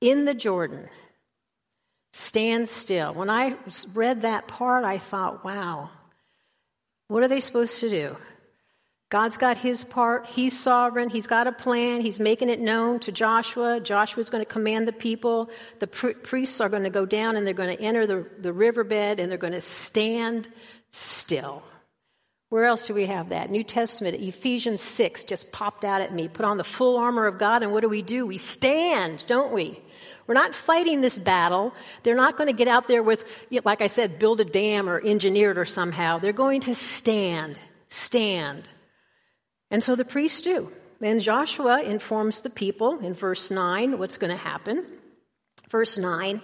in 0.00 0.24
the 0.24 0.34
Jordan. 0.34 0.88
Stand 2.14 2.68
still. 2.68 3.12
When 3.12 3.28
I 3.28 3.56
read 3.92 4.22
that 4.22 4.48
part, 4.48 4.84
I 4.84 4.96
thought, 4.96 5.44
wow, 5.44 5.90
what 7.08 7.22
are 7.22 7.28
they 7.28 7.40
supposed 7.40 7.80
to 7.80 7.90
do? 7.90 8.16
God's 9.10 9.38
got 9.38 9.56
his 9.56 9.84
part. 9.84 10.26
He's 10.26 10.58
sovereign. 10.58 11.08
He's 11.08 11.26
got 11.26 11.46
a 11.46 11.52
plan. 11.52 12.02
He's 12.02 12.20
making 12.20 12.50
it 12.50 12.60
known 12.60 13.00
to 13.00 13.12
Joshua. 13.12 13.80
Joshua's 13.80 14.28
going 14.28 14.44
to 14.44 14.50
command 14.50 14.86
the 14.86 14.92
people. 14.92 15.48
The 15.78 15.86
priests 15.86 16.60
are 16.60 16.68
going 16.68 16.82
to 16.82 16.90
go 16.90 17.06
down 17.06 17.36
and 17.36 17.46
they're 17.46 17.54
going 17.54 17.74
to 17.74 17.82
enter 17.82 18.06
the, 18.06 18.26
the 18.38 18.52
riverbed 18.52 19.18
and 19.18 19.30
they're 19.30 19.38
going 19.38 19.54
to 19.54 19.62
stand 19.62 20.50
still. 20.90 21.62
Where 22.50 22.64
else 22.64 22.86
do 22.86 22.94
we 22.94 23.06
have 23.06 23.28
that? 23.28 23.50
New 23.50 23.62
Testament, 23.62 24.22
Ephesians 24.22 24.80
6 24.80 25.24
just 25.24 25.52
popped 25.52 25.84
out 25.84 26.00
at 26.00 26.14
me. 26.14 26.28
Put 26.28 26.46
on 26.46 26.56
the 26.56 26.64
full 26.64 26.96
armor 26.96 27.26
of 27.26 27.38
God, 27.38 27.62
and 27.62 27.72
what 27.72 27.82
do 27.82 27.88
we 27.88 28.00
do? 28.00 28.26
We 28.26 28.38
stand, 28.38 29.24
don't 29.26 29.52
we? 29.52 29.82
We're 30.26 30.34
not 30.34 30.54
fighting 30.54 31.00
this 31.00 31.18
battle. 31.18 31.74
They're 32.02 32.14
not 32.14 32.36
going 32.36 32.48
to 32.48 32.54
get 32.54 32.68
out 32.68 32.88
there 32.88 33.02
with, 33.02 33.24
like 33.64 33.82
I 33.82 33.86
said, 33.86 34.18
build 34.18 34.40
a 34.40 34.44
dam 34.44 34.88
or 34.88 34.98
engineer 34.98 35.50
it 35.52 35.58
or 35.58 35.64
somehow. 35.64 36.18
They're 36.18 36.32
going 36.32 36.62
to 36.62 36.74
stand, 36.74 37.58
stand. 37.88 38.68
And 39.70 39.82
so 39.82 39.94
the 39.94 40.04
priests 40.04 40.40
do. 40.40 40.72
Then 41.00 41.20
Joshua 41.20 41.82
informs 41.82 42.42
the 42.42 42.50
people 42.50 42.98
in 43.00 43.14
verse 43.14 43.50
9 43.50 43.98
what's 43.98 44.18
going 44.18 44.30
to 44.30 44.42
happen. 44.42 44.86
Verse 45.70 45.98
9 45.98 46.40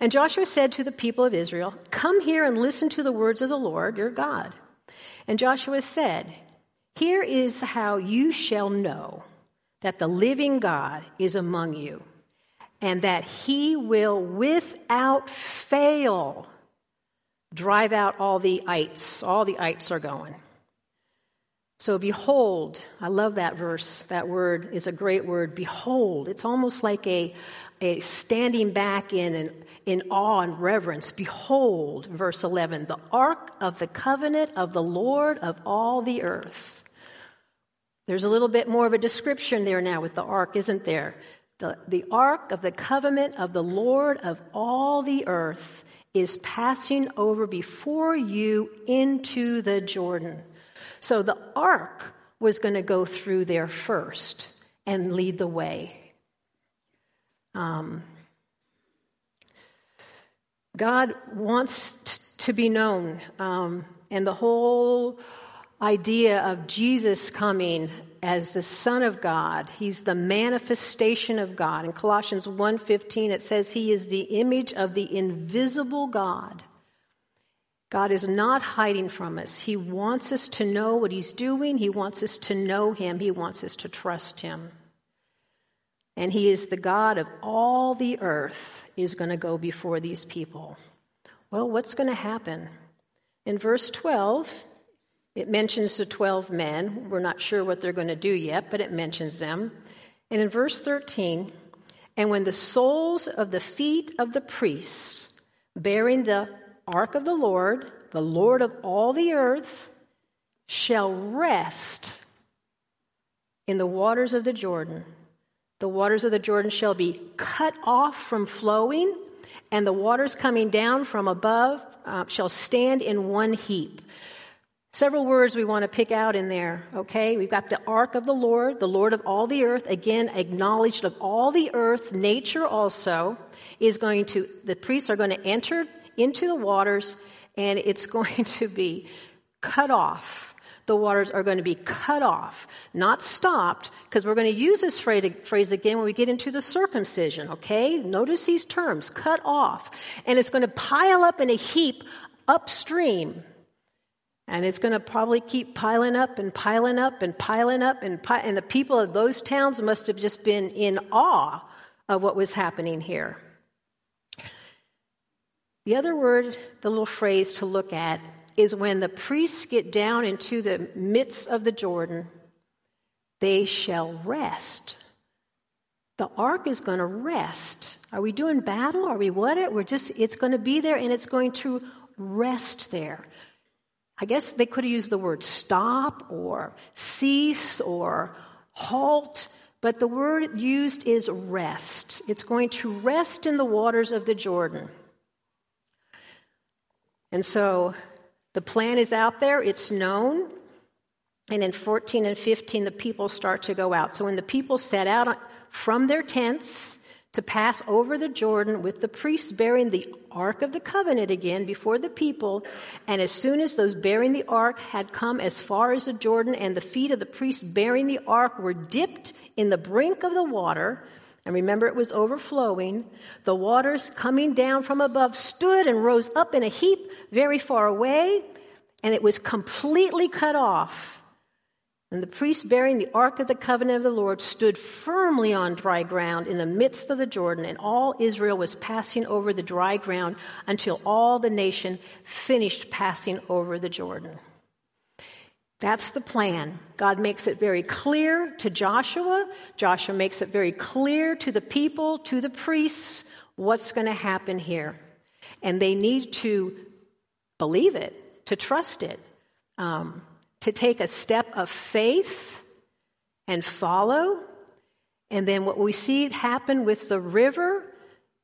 And 0.00 0.12
Joshua 0.12 0.44
said 0.44 0.72
to 0.72 0.84
the 0.84 0.92
people 0.92 1.24
of 1.24 1.34
Israel, 1.34 1.74
Come 1.90 2.20
here 2.20 2.44
and 2.44 2.58
listen 2.58 2.88
to 2.90 3.02
the 3.02 3.12
words 3.12 3.42
of 3.42 3.48
the 3.48 3.58
Lord 3.58 3.96
your 3.96 4.10
God. 4.10 4.54
And 5.26 5.38
Joshua 5.38 5.80
said, 5.80 6.32
Here 6.96 7.22
is 7.22 7.60
how 7.60 7.96
you 7.96 8.30
shall 8.32 8.70
know 8.70 9.24
that 9.80 9.98
the 9.98 10.06
living 10.06 10.58
God 10.58 11.04
is 11.18 11.34
among 11.34 11.74
you, 11.74 12.02
and 12.80 13.02
that 13.02 13.24
he 13.24 13.76
will 13.76 14.20
without 14.20 15.30
fail 15.30 16.46
drive 17.54 17.92
out 17.92 18.20
all 18.20 18.38
the 18.38 18.62
ites. 18.66 19.22
All 19.22 19.44
the 19.44 19.58
ites 19.58 19.90
are 19.90 20.00
going. 20.00 20.34
So, 21.78 21.98
behold, 21.98 22.82
I 23.00 23.08
love 23.08 23.34
that 23.34 23.56
verse. 23.56 24.04
That 24.04 24.28
word 24.28 24.70
is 24.72 24.86
a 24.86 24.92
great 24.92 25.26
word. 25.26 25.54
Behold. 25.54 26.28
It's 26.28 26.44
almost 26.44 26.82
like 26.82 27.06
a, 27.06 27.34
a 27.82 28.00
standing 28.00 28.72
back 28.72 29.12
in, 29.12 29.52
in 29.84 30.02
awe 30.10 30.40
and 30.40 30.58
reverence. 30.58 31.12
Behold, 31.12 32.06
verse 32.06 32.44
11, 32.44 32.86
the 32.86 32.98
ark 33.12 33.52
of 33.60 33.78
the 33.78 33.86
covenant 33.86 34.52
of 34.56 34.72
the 34.72 34.82
Lord 34.82 35.38
of 35.38 35.58
all 35.66 36.00
the 36.00 36.22
earth. 36.22 36.82
There's 38.06 38.24
a 38.24 38.30
little 38.30 38.48
bit 38.48 38.68
more 38.68 38.86
of 38.86 38.94
a 38.94 38.98
description 38.98 39.64
there 39.64 39.82
now 39.82 40.00
with 40.00 40.14
the 40.14 40.22
ark, 40.22 40.56
isn't 40.56 40.84
there? 40.84 41.16
The, 41.58 41.76
the 41.88 42.04
ark 42.10 42.52
of 42.52 42.62
the 42.62 42.72
covenant 42.72 43.34
of 43.36 43.52
the 43.52 43.62
Lord 43.62 44.18
of 44.18 44.40
all 44.54 45.02
the 45.02 45.26
earth 45.26 45.84
is 46.14 46.38
passing 46.38 47.10
over 47.18 47.46
before 47.46 48.16
you 48.16 48.70
into 48.86 49.60
the 49.60 49.82
Jordan. 49.82 50.42
So 51.00 51.22
the 51.22 51.38
ark 51.54 52.14
was 52.40 52.58
going 52.58 52.74
to 52.74 52.82
go 52.82 53.04
through 53.04 53.46
there 53.46 53.68
first 53.68 54.48
and 54.86 55.12
lead 55.12 55.38
the 55.38 55.46
way. 55.46 55.96
Um, 57.54 58.02
God 60.76 61.14
wants 61.32 61.92
t- 62.04 62.20
to 62.38 62.52
be 62.52 62.68
known, 62.68 63.20
um, 63.38 63.86
and 64.10 64.26
the 64.26 64.34
whole 64.34 65.18
idea 65.80 66.42
of 66.42 66.66
Jesus 66.66 67.30
coming 67.30 67.90
as 68.22 68.52
the 68.52 68.62
son 68.62 69.02
of 69.02 69.20
God, 69.20 69.70
he's 69.78 70.02
the 70.02 70.14
manifestation 70.14 71.38
of 71.38 71.56
God. 71.56 71.84
In 71.84 71.92
Colossians 71.92 72.46
1:15 72.46 73.30
it 73.30 73.42
says 73.42 73.72
he 73.72 73.92
is 73.92 74.08
the 74.08 74.22
image 74.22 74.72
of 74.74 74.94
the 74.94 75.16
invisible 75.16 76.06
God. 76.06 76.62
God 77.90 78.10
is 78.10 78.26
not 78.26 78.62
hiding 78.62 79.08
from 79.08 79.38
us. 79.38 79.58
He 79.58 79.76
wants 79.76 80.32
us 80.32 80.48
to 80.48 80.64
know 80.64 80.96
what 80.96 81.12
he's 81.12 81.32
doing. 81.32 81.78
He 81.78 81.88
wants 81.88 82.22
us 82.22 82.38
to 82.38 82.54
know 82.54 82.92
him. 82.92 83.20
He 83.20 83.30
wants 83.30 83.62
us 83.62 83.76
to 83.76 83.88
trust 83.88 84.40
him. 84.40 84.72
And 86.16 86.32
he 86.32 86.48
is 86.48 86.66
the 86.66 86.76
God 86.76 87.18
of 87.18 87.28
all 87.42 87.94
the 87.94 88.18
earth 88.20 88.84
is 88.96 89.14
going 89.14 89.30
to 89.30 89.36
go 89.36 89.56
before 89.56 90.00
these 90.00 90.24
people. 90.24 90.76
Well, 91.50 91.70
what's 91.70 91.94
going 91.94 92.08
to 92.08 92.14
happen? 92.14 92.68
In 93.44 93.58
verse 93.58 93.90
12, 93.90 94.52
it 95.36 95.48
mentions 95.48 95.96
the 95.96 96.06
12 96.06 96.50
men. 96.50 97.08
We're 97.10 97.20
not 97.20 97.40
sure 97.40 97.64
what 97.64 97.80
they're 97.80 97.92
going 97.92 98.08
to 98.08 98.16
do 98.16 98.32
yet, 98.32 98.70
but 98.70 98.80
it 98.80 98.90
mentions 98.90 99.38
them. 99.38 99.70
And 100.30 100.40
in 100.40 100.48
verse 100.48 100.80
13, 100.80 101.52
and 102.16 102.30
when 102.30 102.44
the 102.44 102.52
soles 102.52 103.28
of 103.28 103.52
the 103.52 103.60
feet 103.60 104.14
of 104.18 104.32
the 104.32 104.40
priests 104.40 105.28
bearing 105.76 106.24
the 106.24 106.48
ark 106.86 107.14
of 107.14 107.24
the 107.24 107.34
Lord, 107.34 107.90
the 108.12 108.20
Lord 108.20 108.62
of 108.62 108.72
all 108.82 109.12
the 109.12 109.32
earth, 109.32 109.90
shall 110.68 111.12
rest 111.12 112.12
in 113.66 113.78
the 113.78 113.86
waters 113.86 114.34
of 114.34 114.44
the 114.44 114.52
Jordan, 114.52 115.04
the 115.78 115.88
waters 115.88 116.24
of 116.24 116.30
the 116.30 116.38
Jordan 116.38 116.70
shall 116.70 116.94
be 116.94 117.20
cut 117.36 117.74
off 117.84 118.16
from 118.16 118.46
flowing, 118.46 119.14
and 119.70 119.86
the 119.86 119.92
waters 119.92 120.34
coming 120.34 120.70
down 120.70 121.04
from 121.04 121.28
above 121.28 121.82
uh, 122.06 122.24
shall 122.28 122.48
stand 122.48 123.02
in 123.02 123.28
one 123.28 123.52
heap. 123.52 124.00
Several 124.92 125.26
words 125.26 125.54
we 125.54 125.66
want 125.66 125.82
to 125.82 125.88
pick 125.88 126.10
out 126.10 126.34
in 126.34 126.48
there, 126.48 126.84
okay? 126.94 127.36
We've 127.36 127.50
got 127.50 127.68
the 127.68 127.80
ark 127.86 128.14
of 128.14 128.24
the 128.24 128.32
Lord, 128.32 128.80
the 128.80 128.88
Lord 128.88 129.12
of 129.12 129.20
all 129.26 129.46
the 129.46 129.64
earth, 129.64 129.86
again, 129.86 130.30
acknowledged 130.30 131.04
of 131.04 131.14
all 131.20 131.52
the 131.52 131.70
earth. 131.74 132.12
Nature 132.12 132.66
also 132.66 133.36
is 133.78 133.98
going 133.98 134.24
to, 134.26 134.48
the 134.64 134.76
priests 134.76 135.10
are 135.10 135.16
going 135.16 135.30
to 135.30 135.44
enter 135.44 135.86
into 136.16 136.46
the 136.46 136.54
waters, 136.54 137.16
and 137.56 137.78
it's 137.78 138.06
going 138.18 138.44
to 138.44 138.68
be 138.68 139.08
cut 139.60 139.90
off. 139.90 140.54
The 140.86 140.94
waters 140.94 141.30
are 141.30 141.42
going 141.42 141.56
to 141.56 141.64
be 141.64 141.74
cut 141.74 142.22
off, 142.22 142.68
not 142.94 143.20
stopped, 143.20 143.90
because 144.04 144.24
we're 144.24 144.36
going 144.36 144.52
to 144.52 144.58
use 144.58 144.80
this 144.80 145.00
phrase 145.00 145.72
again 145.72 145.96
when 145.96 146.06
we 146.06 146.12
get 146.12 146.28
into 146.28 146.52
the 146.52 146.60
circumcision, 146.60 147.48
okay? 147.48 147.96
Notice 147.96 148.44
these 148.44 148.64
terms 148.64 149.10
cut 149.10 149.40
off. 149.44 149.90
And 150.26 150.38
it's 150.38 150.48
going 150.48 150.62
to 150.62 150.68
pile 150.68 151.24
up 151.24 151.40
in 151.40 151.50
a 151.50 151.56
heap 151.56 152.04
upstream 152.46 153.42
and 154.48 154.64
it's 154.64 154.78
going 154.78 154.92
to 154.92 155.00
probably 155.00 155.40
keep 155.40 155.74
piling 155.74 156.14
up 156.14 156.38
and 156.38 156.54
piling 156.54 156.98
up 156.98 157.22
and 157.22 157.36
piling 157.36 157.82
up. 157.82 158.02
And, 158.02 158.22
pi- 158.22 158.40
and 158.40 158.56
the 158.56 158.62
people 158.62 158.98
of 158.98 159.12
those 159.12 159.42
towns 159.42 159.82
must 159.82 160.06
have 160.06 160.16
just 160.16 160.44
been 160.44 160.70
in 160.70 161.00
awe 161.10 161.64
of 162.08 162.22
what 162.22 162.36
was 162.36 162.54
happening 162.54 163.00
here. 163.00 163.38
The 165.86 165.94
other 165.94 166.16
word, 166.16 166.58
the 166.80 166.90
little 166.90 167.06
phrase 167.06 167.54
to 167.54 167.66
look 167.66 167.92
at, 167.92 168.20
is 168.56 168.74
when 168.74 168.98
the 168.98 169.08
priests 169.08 169.66
get 169.66 169.92
down 169.92 170.24
into 170.24 170.60
the 170.60 170.88
midst 170.96 171.46
of 171.46 171.62
the 171.62 171.70
Jordan, 171.70 172.26
they 173.38 173.66
shall 173.66 174.20
rest. 174.24 174.96
The 176.18 176.28
ark 176.36 176.66
is 176.66 176.80
going 176.80 176.98
to 176.98 177.06
rest. 177.06 177.98
Are 178.12 178.20
we 178.20 178.32
doing 178.32 178.60
battle? 178.60 179.06
Are 179.06 179.16
we 179.16 179.30
what? 179.30 179.58
It? 179.58 179.72
We're 179.72 179.84
just, 179.84 180.10
it's 180.16 180.34
going 180.34 180.50
to 180.52 180.58
be 180.58 180.80
there 180.80 180.96
and 180.96 181.12
it's 181.12 181.26
going 181.26 181.52
to 181.52 181.80
rest 182.18 182.90
there. 182.90 183.24
I 184.18 184.24
guess 184.24 184.54
they 184.54 184.66
could 184.66 184.82
have 184.82 184.90
used 184.90 185.10
the 185.10 185.18
word 185.18 185.44
stop 185.44 186.26
or 186.32 186.74
cease 186.94 187.80
or 187.80 188.36
halt, 188.72 189.46
but 189.80 190.00
the 190.00 190.08
word 190.08 190.58
used 190.58 191.06
is 191.06 191.28
rest. 191.28 192.22
It's 192.26 192.42
going 192.42 192.70
to 192.70 192.90
rest 192.90 193.46
in 193.46 193.56
the 193.56 193.64
waters 193.64 194.10
of 194.10 194.26
the 194.26 194.34
Jordan. 194.34 194.88
And 197.36 197.44
so 197.44 197.92
the 198.54 198.62
plan 198.62 198.96
is 198.96 199.12
out 199.12 199.40
there, 199.40 199.62
it's 199.62 199.90
known. 199.90 200.48
And 201.50 201.62
in 201.62 201.70
14 201.70 202.24
and 202.24 202.38
15, 202.38 202.84
the 202.84 202.90
people 202.90 203.28
start 203.28 203.64
to 203.64 203.74
go 203.74 203.92
out. 203.92 204.14
So 204.14 204.24
when 204.24 204.36
the 204.36 204.42
people 204.42 204.78
set 204.78 205.06
out 205.06 205.36
from 205.68 206.06
their 206.06 206.22
tents, 206.22 206.96
to 207.34 207.42
pass 207.42 207.82
over 207.86 208.16
the 208.16 208.30
Jordan 208.30 208.80
with 208.80 209.02
the 209.02 209.08
priests 209.08 209.52
bearing 209.52 209.90
the 209.90 210.06
Ark 210.30 210.62
of 210.62 210.72
the 210.72 210.80
Covenant 210.80 211.30
again 211.30 211.66
before 211.66 211.98
the 211.98 212.08
people. 212.08 212.64
And 213.06 213.20
as 213.20 213.30
soon 213.30 213.60
as 213.60 213.74
those 213.74 213.94
bearing 213.94 214.32
the 214.32 214.44
Ark 214.48 214.78
had 214.78 215.12
come 215.12 215.38
as 215.38 215.60
far 215.60 215.92
as 215.92 216.06
the 216.06 216.14
Jordan 216.14 216.54
and 216.54 216.74
the 216.74 216.80
feet 216.80 217.10
of 217.10 217.20
the 217.20 217.26
priests 217.26 217.62
bearing 217.62 218.06
the 218.06 218.20
Ark 218.26 218.58
were 218.58 218.72
dipped 218.72 219.34
in 219.58 219.68
the 219.68 219.76
brink 219.76 220.22
of 220.22 220.32
the 220.32 220.42
water, 220.42 221.04
and 221.46 221.54
remember 221.54 221.86
it 221.86 221.96
was 221.96 222.12
overflowing, 222.12 223.06
the 223.44 223.54
waters 223.54 224.10
coming 224.10 224.52
down 224.52 224.82
from 224.82 225.00
above 225.00 225.34
stood 225.34 225.86
and 225.86 226.04
rose 226.04 226.28
up 226.36 226.54
in 226.54 226.62
a 226.62 226.68
heap 226.68 227.10
very 227.32 227.58
far 227.58 227.86
away, 227.86 228.42
and 229.02 229.14
it 229.14 229.22
was 229.22 229.38
completely 229.38 230.28
cut 230.28 230.56
off 230.56 231.22
and 232.12 232.22
the 232.22 232.26
priest 232.28 232.68
bearing 232.68 232.98
the 232.98 233.10
ark 233.12 233.40
of 233.40 233.48
the 233.48 233.54
covenant 233.54 233.96
of 233.96 234.02
the 234.04 234.10
Lord 234.10 234.40
stood 234.40 234.78
firmly 234.78 235.52
on 235.52 235.74
dry 235.74 236.04
ground 236.04 236.46
in 236.46 236.56
the 236.56 236.64
midst 236.64 237.10
of 237.10 237.18
the 237.18 237.26
Jordan, 237.26 237.64
and 237.64 237.76
all 237.78 238.14
Israel 238.20 238.56
was 238.56 238.76
passing 238.76 239.26
over 239.26 239.52
the 239.52 239.62
dry 239.62 239.96
ground 239.96 240.36
until 240.68 241.00
all 241.04 241.40
the 241.40 241.50
nation 241.50 241.98
finished 242.22 242.90
passing 242.90 243.40
over 243.48 243.78
the 243.80 243.88
Jordan. 243.88 244.38
That's 245.78 246.12
the 246.12 246.20
plan. 246.20 246.78
God 246.96 247.18
makes 247.18 247.46
it 247.46 247.58
very 247.58 247.82
clear 247.82 248.54
to 248.58 248.70
Joshua. 248.70 249.46
Joshua 249.76 250.14
makes 250.14 250.40
it 250.40 250.48
very 250.48 250.72
clear 250.72 251.36
to 251.36 251.52
the 251.52 251.60
people, 251.60 252.18
to 252.20 252.40
the 252.40 252.50
priests, 252.50 253.24
what's 253.56 253.92
going 253.92 254.06
to 254.06 254.14
happen 254.14 254.58
here. 254.58 254.98
And 255.62 255.80
they 255.80 255.94
need 255.94 256.32
to 256.34 256.76
believe 257.58 257.94
it, 257.94 258.46
to 258.46 258.56
trust 258.56 259.02
it. 259.02 259.20
Um, 259.76 260.22
to 260.60 260.72
take 260.72 261.00
a 261.00 261.06
step 261.06 261.46
of 261.54 261.70
faith 261.70 262.64
and 263.46 263.64
follow. 263.64 264.42
And 265.30 265.46
then 265.46 265.64
what 265.64 265.78
we 265.78 265.92
see 265.92 266.28
happen 266.28 266.84
with 266.84 267.08
the 267.08 267.20
river, 267.20 267.84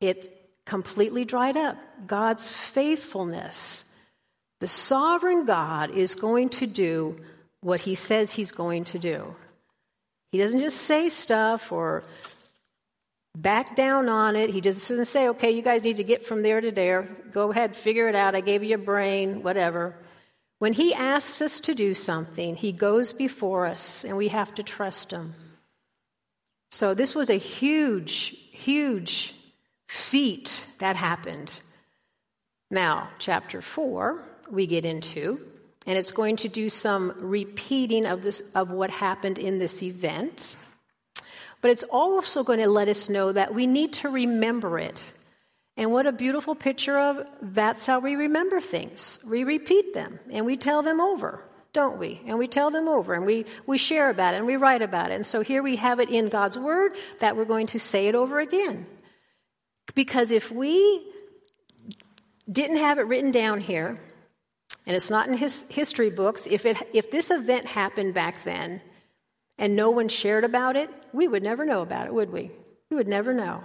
it 0.00 0.50
completely 0.64 1.24
dried 1.24 1.56
up. 1.56 1.76
God's 2.06 2.52
faithfulness. 2.52 3.84
The 4.62 4.68
sovereign 4.68 5.44
God 5.44 5.90
is 5.90 6.14
going 6.14 6.50
to 6.50 6.68
do 6.68 7.18
what 7.62 7.80
he 7.80 7.96
says 7.96 8.30
he's 8.30 8.52
going 8.52 8.84
to 8.84 8.98
do. 9.00 9.34
He 10.30 10.38
doesn't 10.38 10.60
just 10.60 10.82
say 10.82 11.08
stuff 11.08 11.72
or 11.72 12.04
back 13.36 13.74
down 13.74 14.08
on 14.08 14.36
it. 14.36 14.50
He 14.50 14.60
just 14.60 14.88
doesn't 14.88 15.06
say, 15.06 15.30
okay, 15.30 15.50
you 15.50 15.62
guys 15.62 15.82
need 15.82 15.96
to 15.96 16.04
get 16.04 16.24
from 16.24 16.42
there 16.42 16.60
to 16.60 16.70
there. 16.70 17.08
Go 17.32 17.50
ahead, 17.50 17.74
figure 17.74 18.08
it 18.08 18.14
out. 18.14 18.36
I 18.36 18.40
gave 18.40 18.62
you 18.62 18.76
a 18.76 18.78
brain, 18.78 19.42
whatever. 19.42 19.96
When 20.60 20.72
He 20.72 20.94
asks 20.94 21.42
us 21.42 21.58
to 21.62 21.74
do 21.74 21.92
something, 21.92 22.54
He 22.54 22.70
goes 22.70 23.12
before 23.12 23.66
us, 23.66 24.04
and 24.04 24.16
we 24.16 24.28
have 24.28 24.54
to 24.54 24.62
trust 24.62 25.10
Him. 25.10 25.34
So, 26.70 26.94
this 26.94 27.16
was 27.16 27.30
a 27.30 27.36
huge, 27.36 28.36
huge 28.52 29.34
feat 29.88 30.64
that 30.78 30.94
happened. 30.94 31.52
Now, 32.70 33.10
chapter 33.18 33.60
4, 33.60 34.28
we 34.52 34.66
get 34.66 34.84
into, 34.84 35.40
and 35.86 35.98
it's 35.98 36.12
going 36.12 36.36
to 36.36 36.48
do 36.48 36.68
some 36.68 37.12
repeating 37.16 38.06
of, 38.06 38.22
this, 38.22 38.42
of 38.54 38.70
what 38.70 38.90
happened 38.90 39.38
in 39.38 39.58
this 39.58 39.82
event. 39.82 40.56
But 41.60 41.70
it's 41.72 41.84
also 41.84 42.44
going 42.44 42.58
to 42.60 42.68
let 42.68 42.88
us 42.88 43.08
know 43.08 43.32
that 43.32 43.54
we 43.54 43.66
need 43.66 43.94
to 43.94 44.08
remember 44.08 44.78
it 44.78 45.02
and 45.76 45.90
what 45.90 46.06
a 46.06 46.12
beautiful 46.12 46.54
picture 46.54 46.98
of 46.98 47.26
that's 47.40 47.86
how 47.86 48.00
we 48.00 48.14
remember 48.14 48.60
things. 48.60 49.18
We 49.28 49.44
repeat 49.44 49.94
them 49.94 50.20
and 50.30 50.44
we 50.44 50.56
tell 50.56 50.82
them 50.82 51.00
over 51.00 51.42
don't 51.72 51.98
we? 51.98 52.20
And 52.26 52.38
we 52.38 52.48
tell 52.48 52.70
them 52.70 52.86
over 52.86 53.14
and 53.14 53.24
we, 53.24 53.46
we 53.66 53.78
share 53.78 54.10
about 54.10 54.34
it 54.34 54.38
and 54.38 54.46
we 54.46 54.56
write 54.56 54.82
about 54.82 55.10
it. 55.10 55.14
And 55.14 55.26
so 55.26 55.40
here 55.40 55.62
we 55.62 55.76
have 55.76 56.00
it 56.00 56.10
in 56.10 56.28
God's 56.28 56.58
Word 56.58 56.92
that 57.20 57.36
we're 57.36 57.46
going 57.46 57.68
to 57.68 57.78
say 57.78 58.08
it 58.08 58.14
over 58.14 58.40
again. 58.40 58.86
Because 59.94 60.30
if 60.30 60.50
we 60.50 61.10
didn't 62.50 62.76
have 62.76 62.98
it 62.98 63.02
written 63.02 63.30
down 63.30 63.60
here, 63.60 63.98
and 64.86 64.96
it's 64.96 65.10
not 65.10 65.28
in 65.28 65.34
his 65.34 65.62
history 65.68 66.10
books, 66.10 66.46
if, 66.50 66.66
it, 66.66 66.76
if 66.92 67.10
this 67.10 67.30
event 67.30 67.66
happened 67.66 68.14
back 68.14 68.42
then 68.42 68.80
and 69.58 69.76
no 69.76 69.90
one 69.90 70.08
shared 70.08 70.44
about 70.44 70.76
it, 70.76 70.90
we 71.12 71.28
would 71.28 71.42
never 71.42 71.64
know 71.64 71.82
about 71.82 72.06
it, 72.06 72.14
would 72.14 72.32
we? 72.32 72.50
We 72.90 72.96
would 72.96 73.08
never 73.08 73.32
know. 73.32 73.62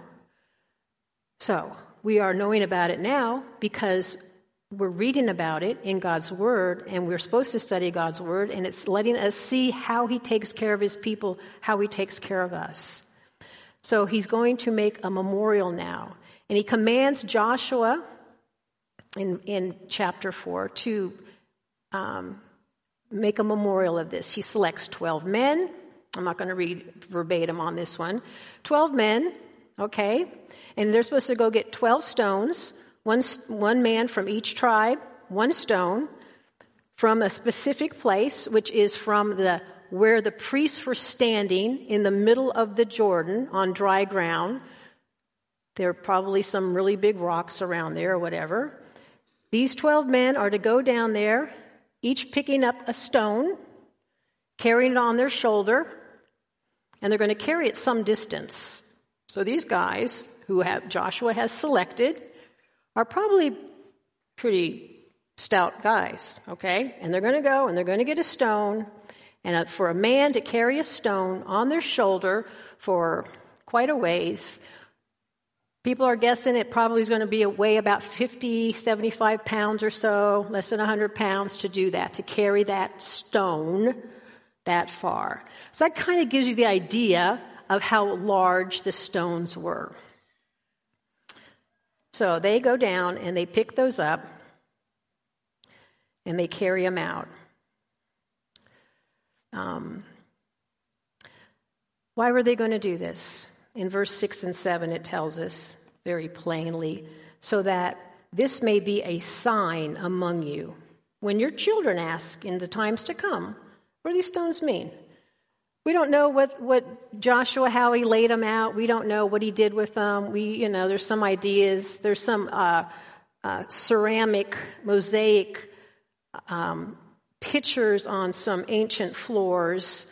So, 1.40 1.76
we 2.04 2.20
are 2.20 2.34
knowing 2.34 2.64
about 2.64 2.92
it 2.92 3.00
now 3.00 3.44
because 3.60 4.18
we're 4.72 4.90
reading 4.90 5.30
about 5.30 5.64
it 5.64 5.78
in 5.84 6.00
God's 6.00 6.32
Word, 6.32 6.86
and 6.88 7.08
we're 7.08 7.20
supposed 7.20 7.52
to 7.54 7.60
study 7.60 7.90
God's 7.90 8.20
Word, 8.20 8.52
and 8.52 8.68
it's 8.68 8.88
letting 8.88 9.16
us 9.16 9.36
see 9.36 9.72
how 9.72 10.08
He 10.08 10.20
takes 10.20 10.52
care 10.52 10.74
of 10.74 10.82
His 10.82 10.98
people, 10.98 11.40
how 11.62 11.80
He 11.80 11.88
takes 11.88 12.20
care 12.20 12.42
of 12.42 12.54
us. 12.54 13.02
So 13.82 14.06
He's 14.06 14.26
going 14.26 14.58
to 14.58 14.72
make 14.72 15.00
a 15.04 15.10
memorial 15.10 15.72
now. 15.72 16.16
And 16.50 16.58
He 16.58 16.64
commands 16.64 17.24
Joshua 17.24 18.04
in, 19.18 19.40
in 19.46 19.76
chapter 19.88 20.32
4 20.32 20.70
to 20.70 21.14
um, 21.92 22.42
make 23.12 23.40
a 23.40 23.44
memorial 23.44 23.98
of 23.98 24.10
this. 24.10 24.32
He 24.32 24.42
selects 24.42 24.88
12 24.88 25.26
men. 25.26 25.70
I'm 26.16 26.24
not 26.24 26.38
going 26.38 26.50
to 26.50 26.56
read 26.56 27.06
verbatim 27.10 27.60
on 27.60 27.76
this 27.76 28.00
one. 28.00 28.22
12 28.64 28.94
men, 28.94 29.34
okay? 29.80 30.26
And 30.76 30.94
they're 30.94 31.04
supposed 31.04 31.28
to 31.28 31.36
go 31.36 31.50
get 31.50 31.72
12 31.72 32.04
stones 32.04 32.74
one, 33.04 33.22
one 33.48 33.82
man 33.82 34.10
from 34.10 34.28
each 34.28 34.56
tribe, 34.56 35.00
one 35.30 35.54
stone, 35.54 36.10
from 36.98 37.22
a 37.22 37.30
specific 37.30 38.00
place, 38.00 38.50
which 38.50 38.70
is 38.70 38.98
from 38.98 39.38
the 39.38 39.62
where 39.90 40.22
the 40.22 40.32
priests 40.32 40.86
were 40.86 40.96
standing 40.96 41.86
in 41.88 42.04
the 42.04 42.12
middle 42.12 42.52
of 42.52 42.76
the 42.76 42.84
Jordan 42.84 43.48
on 43.54 43.72
dry 43.72 44.04
ground. 44.04 44.60
There 45.78 45.90
are 45.90 45.94
probably 45.94 46.42
some 46.42 46.76
really 46.76 46.98
big 46.98 47.18
rocks 47.18 47.62
around 47.62 47.94
there 47.94 48.12
or 48.12 48.20
whatever. 48.20 48.77
These 49.52 49.76
12 49.76 50.08
men 50.08 50.36
are 50.36 50.50
to 50.50 50.58
go 50.58 50.82
down 50.82 51.14
there, 51.14 51.54
each 52.02 52.32
picking 52.32 52.64
up 52.64 52.76
a 52.88 52.94
stone, 52.94 53.58
carrying 54.58 54.94
it 54.94 54.98
on 54.98 55.18
their 55.18 55.30
shoulder, 55.30 55.88
and 57.02 57.12
they're 57.12 57.20
going 57.20 57.30
to 57.30 57.36
carry 57.36 57.68
it 57.68 57.78
some 57.78 58.04
distance. 58.04 58.84
So 59.30 59.44
these 59.44 59.66
guys 59.66 60.28
who 60.48 60.62
have, 60.62 60.90
Joshua 60.90 61.34
has 61.34 61.52
selected 61.52 62.22
are 62.96 63.06
probably 63.06 63.56
pretty 64.36 65.06
stout 65.38 65.84
guys, 65.84 66.40
okay? 66.48 66.96
And 67.00 67.14
they're 67.14 67.22
going 67.22 67.36
to 67.36 67.42
go 67.42 67.68
and 67.68 67.78
they're 67.78 67.86
going 67.86 68.00
to 68.00 68.06
get 68.06 68.20
a 68.20 68.24
stone. 68.24 68.88
And 69.44 69.56
uh, 69.56 69.66
for 69.66 69.90
a 69.90 69.94
man 69.94 70.34
to 70.34 70.42
carry 70.42 70.80
a 70.80 70.84
stone 70.84 71.44
on 71.44 71.70
their 71.70 71.82
shoulder 71.82 72.48
for 72.80 73.26
quite 73.66 73.90
a 73.90 73.96
ways, 73.96 74.60
people 75.88 76.06
are 76.06 76.18
guessing 76.18 76.58
it 76.58 76.70
probably 76.70 77.02
is 77.02 77.08
going 77.08 77.22
to 77.22 77.26
be 77.26 77.44
a 77.44 77.50
weigh 77.50 77.78
about 77.78 78.04
50, 78.04 78.74
75 78.74 79.46
pounds 79.46 79.84
or 79.84 79.90
so, 79.90 80.46
less 80.50 80.70
than 80.70 80.80
100 80.80 81.16
pounds 81.16 81.56
to 81.56 81.70
do 81.70 81.92
that, 81.92 82.16
to 82.16 82.24
carry 82.24 82.66
that 82.66 83.02
stone 83.02 83.96
that 84.66 84.90
far. 84.90 85.42
So 85.72 85.86
that 85.86 85.96
kind 85.96 86.20
of 86.20 86.28
gives 86.28 86.46
you 86.46 86.56
the 86.56 86.66
idea 86.66 87.42
of 87.70 87.82
how 87.82 88.18
large 88.18 88.82
the 88.82 88.92
stones 88.92 89.56
were. 89.56 89.96
So 92.12 92.40
they 92.40 92.60
go 92.60 92.76
down 92.76 93.18
and 93.18 93.38
they 93.38 93.46
pick 93.46 93.74
those 93.74 93.98
up 93.98 94.26
and 96.26 96.38
they 96.38 96.50
carry 96.50 96.84
them 96.84 96.98
out. 96.98 97.30
Um, 99.54 100.04
why 102.16 102.34
were 102.34 102.44
they 102.44 102.58
going 102.58 102.72
to 102.72 102.78
do 102.78 102.98
this? 102.98 103.48
In 103.78 103.90
verse 103.90 104.12
6 104.12 104.44
and 104.44 104.56
7, 104.56 104.92
it 104.92 105.04
tells 105.04 105.38
us 105.38 105.76
very 106.04 106.28
plainly 106.28 107.06
so 107.42 107.62
that 107.62 108.00
this 108.34 108.64
may 108.64 108.80
be 108.80 109.04
a 109.04 109.20
sign 109.20 109.98
among 109.98 110.42
you. 110.42 110.74
When 111.20 111.40
your 111.40 111.52
children 111.52 112.00
ask 112.00 112.44
in 112.44 112.58
the 112.58 112.68
times 112.68 113.04
to 113.04 113.14
come, 113.14 113.56
what 114.02 114.12
do 114.12 114.18
these 114.18 114.26
stones 114.26 114.64
mean? 114.64 114.90
We 115.86 115.94
don't 115.94 116.10
know 116.10 116.30
what, 116.30 116.60
what 116.60 117.20
Joshua, 117.22 117.70
how 117.70 117.94
he 117.94 118.04
laid 118.04 118.32
them 118.32 118.44
out. 118.44 118.74
We 118.74 118.88
don't 118.88 119.08
know 119.08 119.28
what 119.28 119.44
he 119.44 119.52
did 119.52 119.76
with 119.76 119.94
them. 119.94 120.32
We, 120.32 120.56
you 120.56 120.70
know, 120.70 120.88
there's 120.88 121.06
some 121.06 121.24
ideas. 121.24 122.00
There's 122.00 122.22
some 122.22 122.50
uh, 122.52 122.86
uh, 123.44 123.66
ceramic, 123.70 124.58
mosaic 124.84 125.70
um, 126.50 126.98
pictures 127.40 128.08
on 128.08 128.34
some 128.34 128.66
ancient 128.70 129.16
floors 129.16 130.08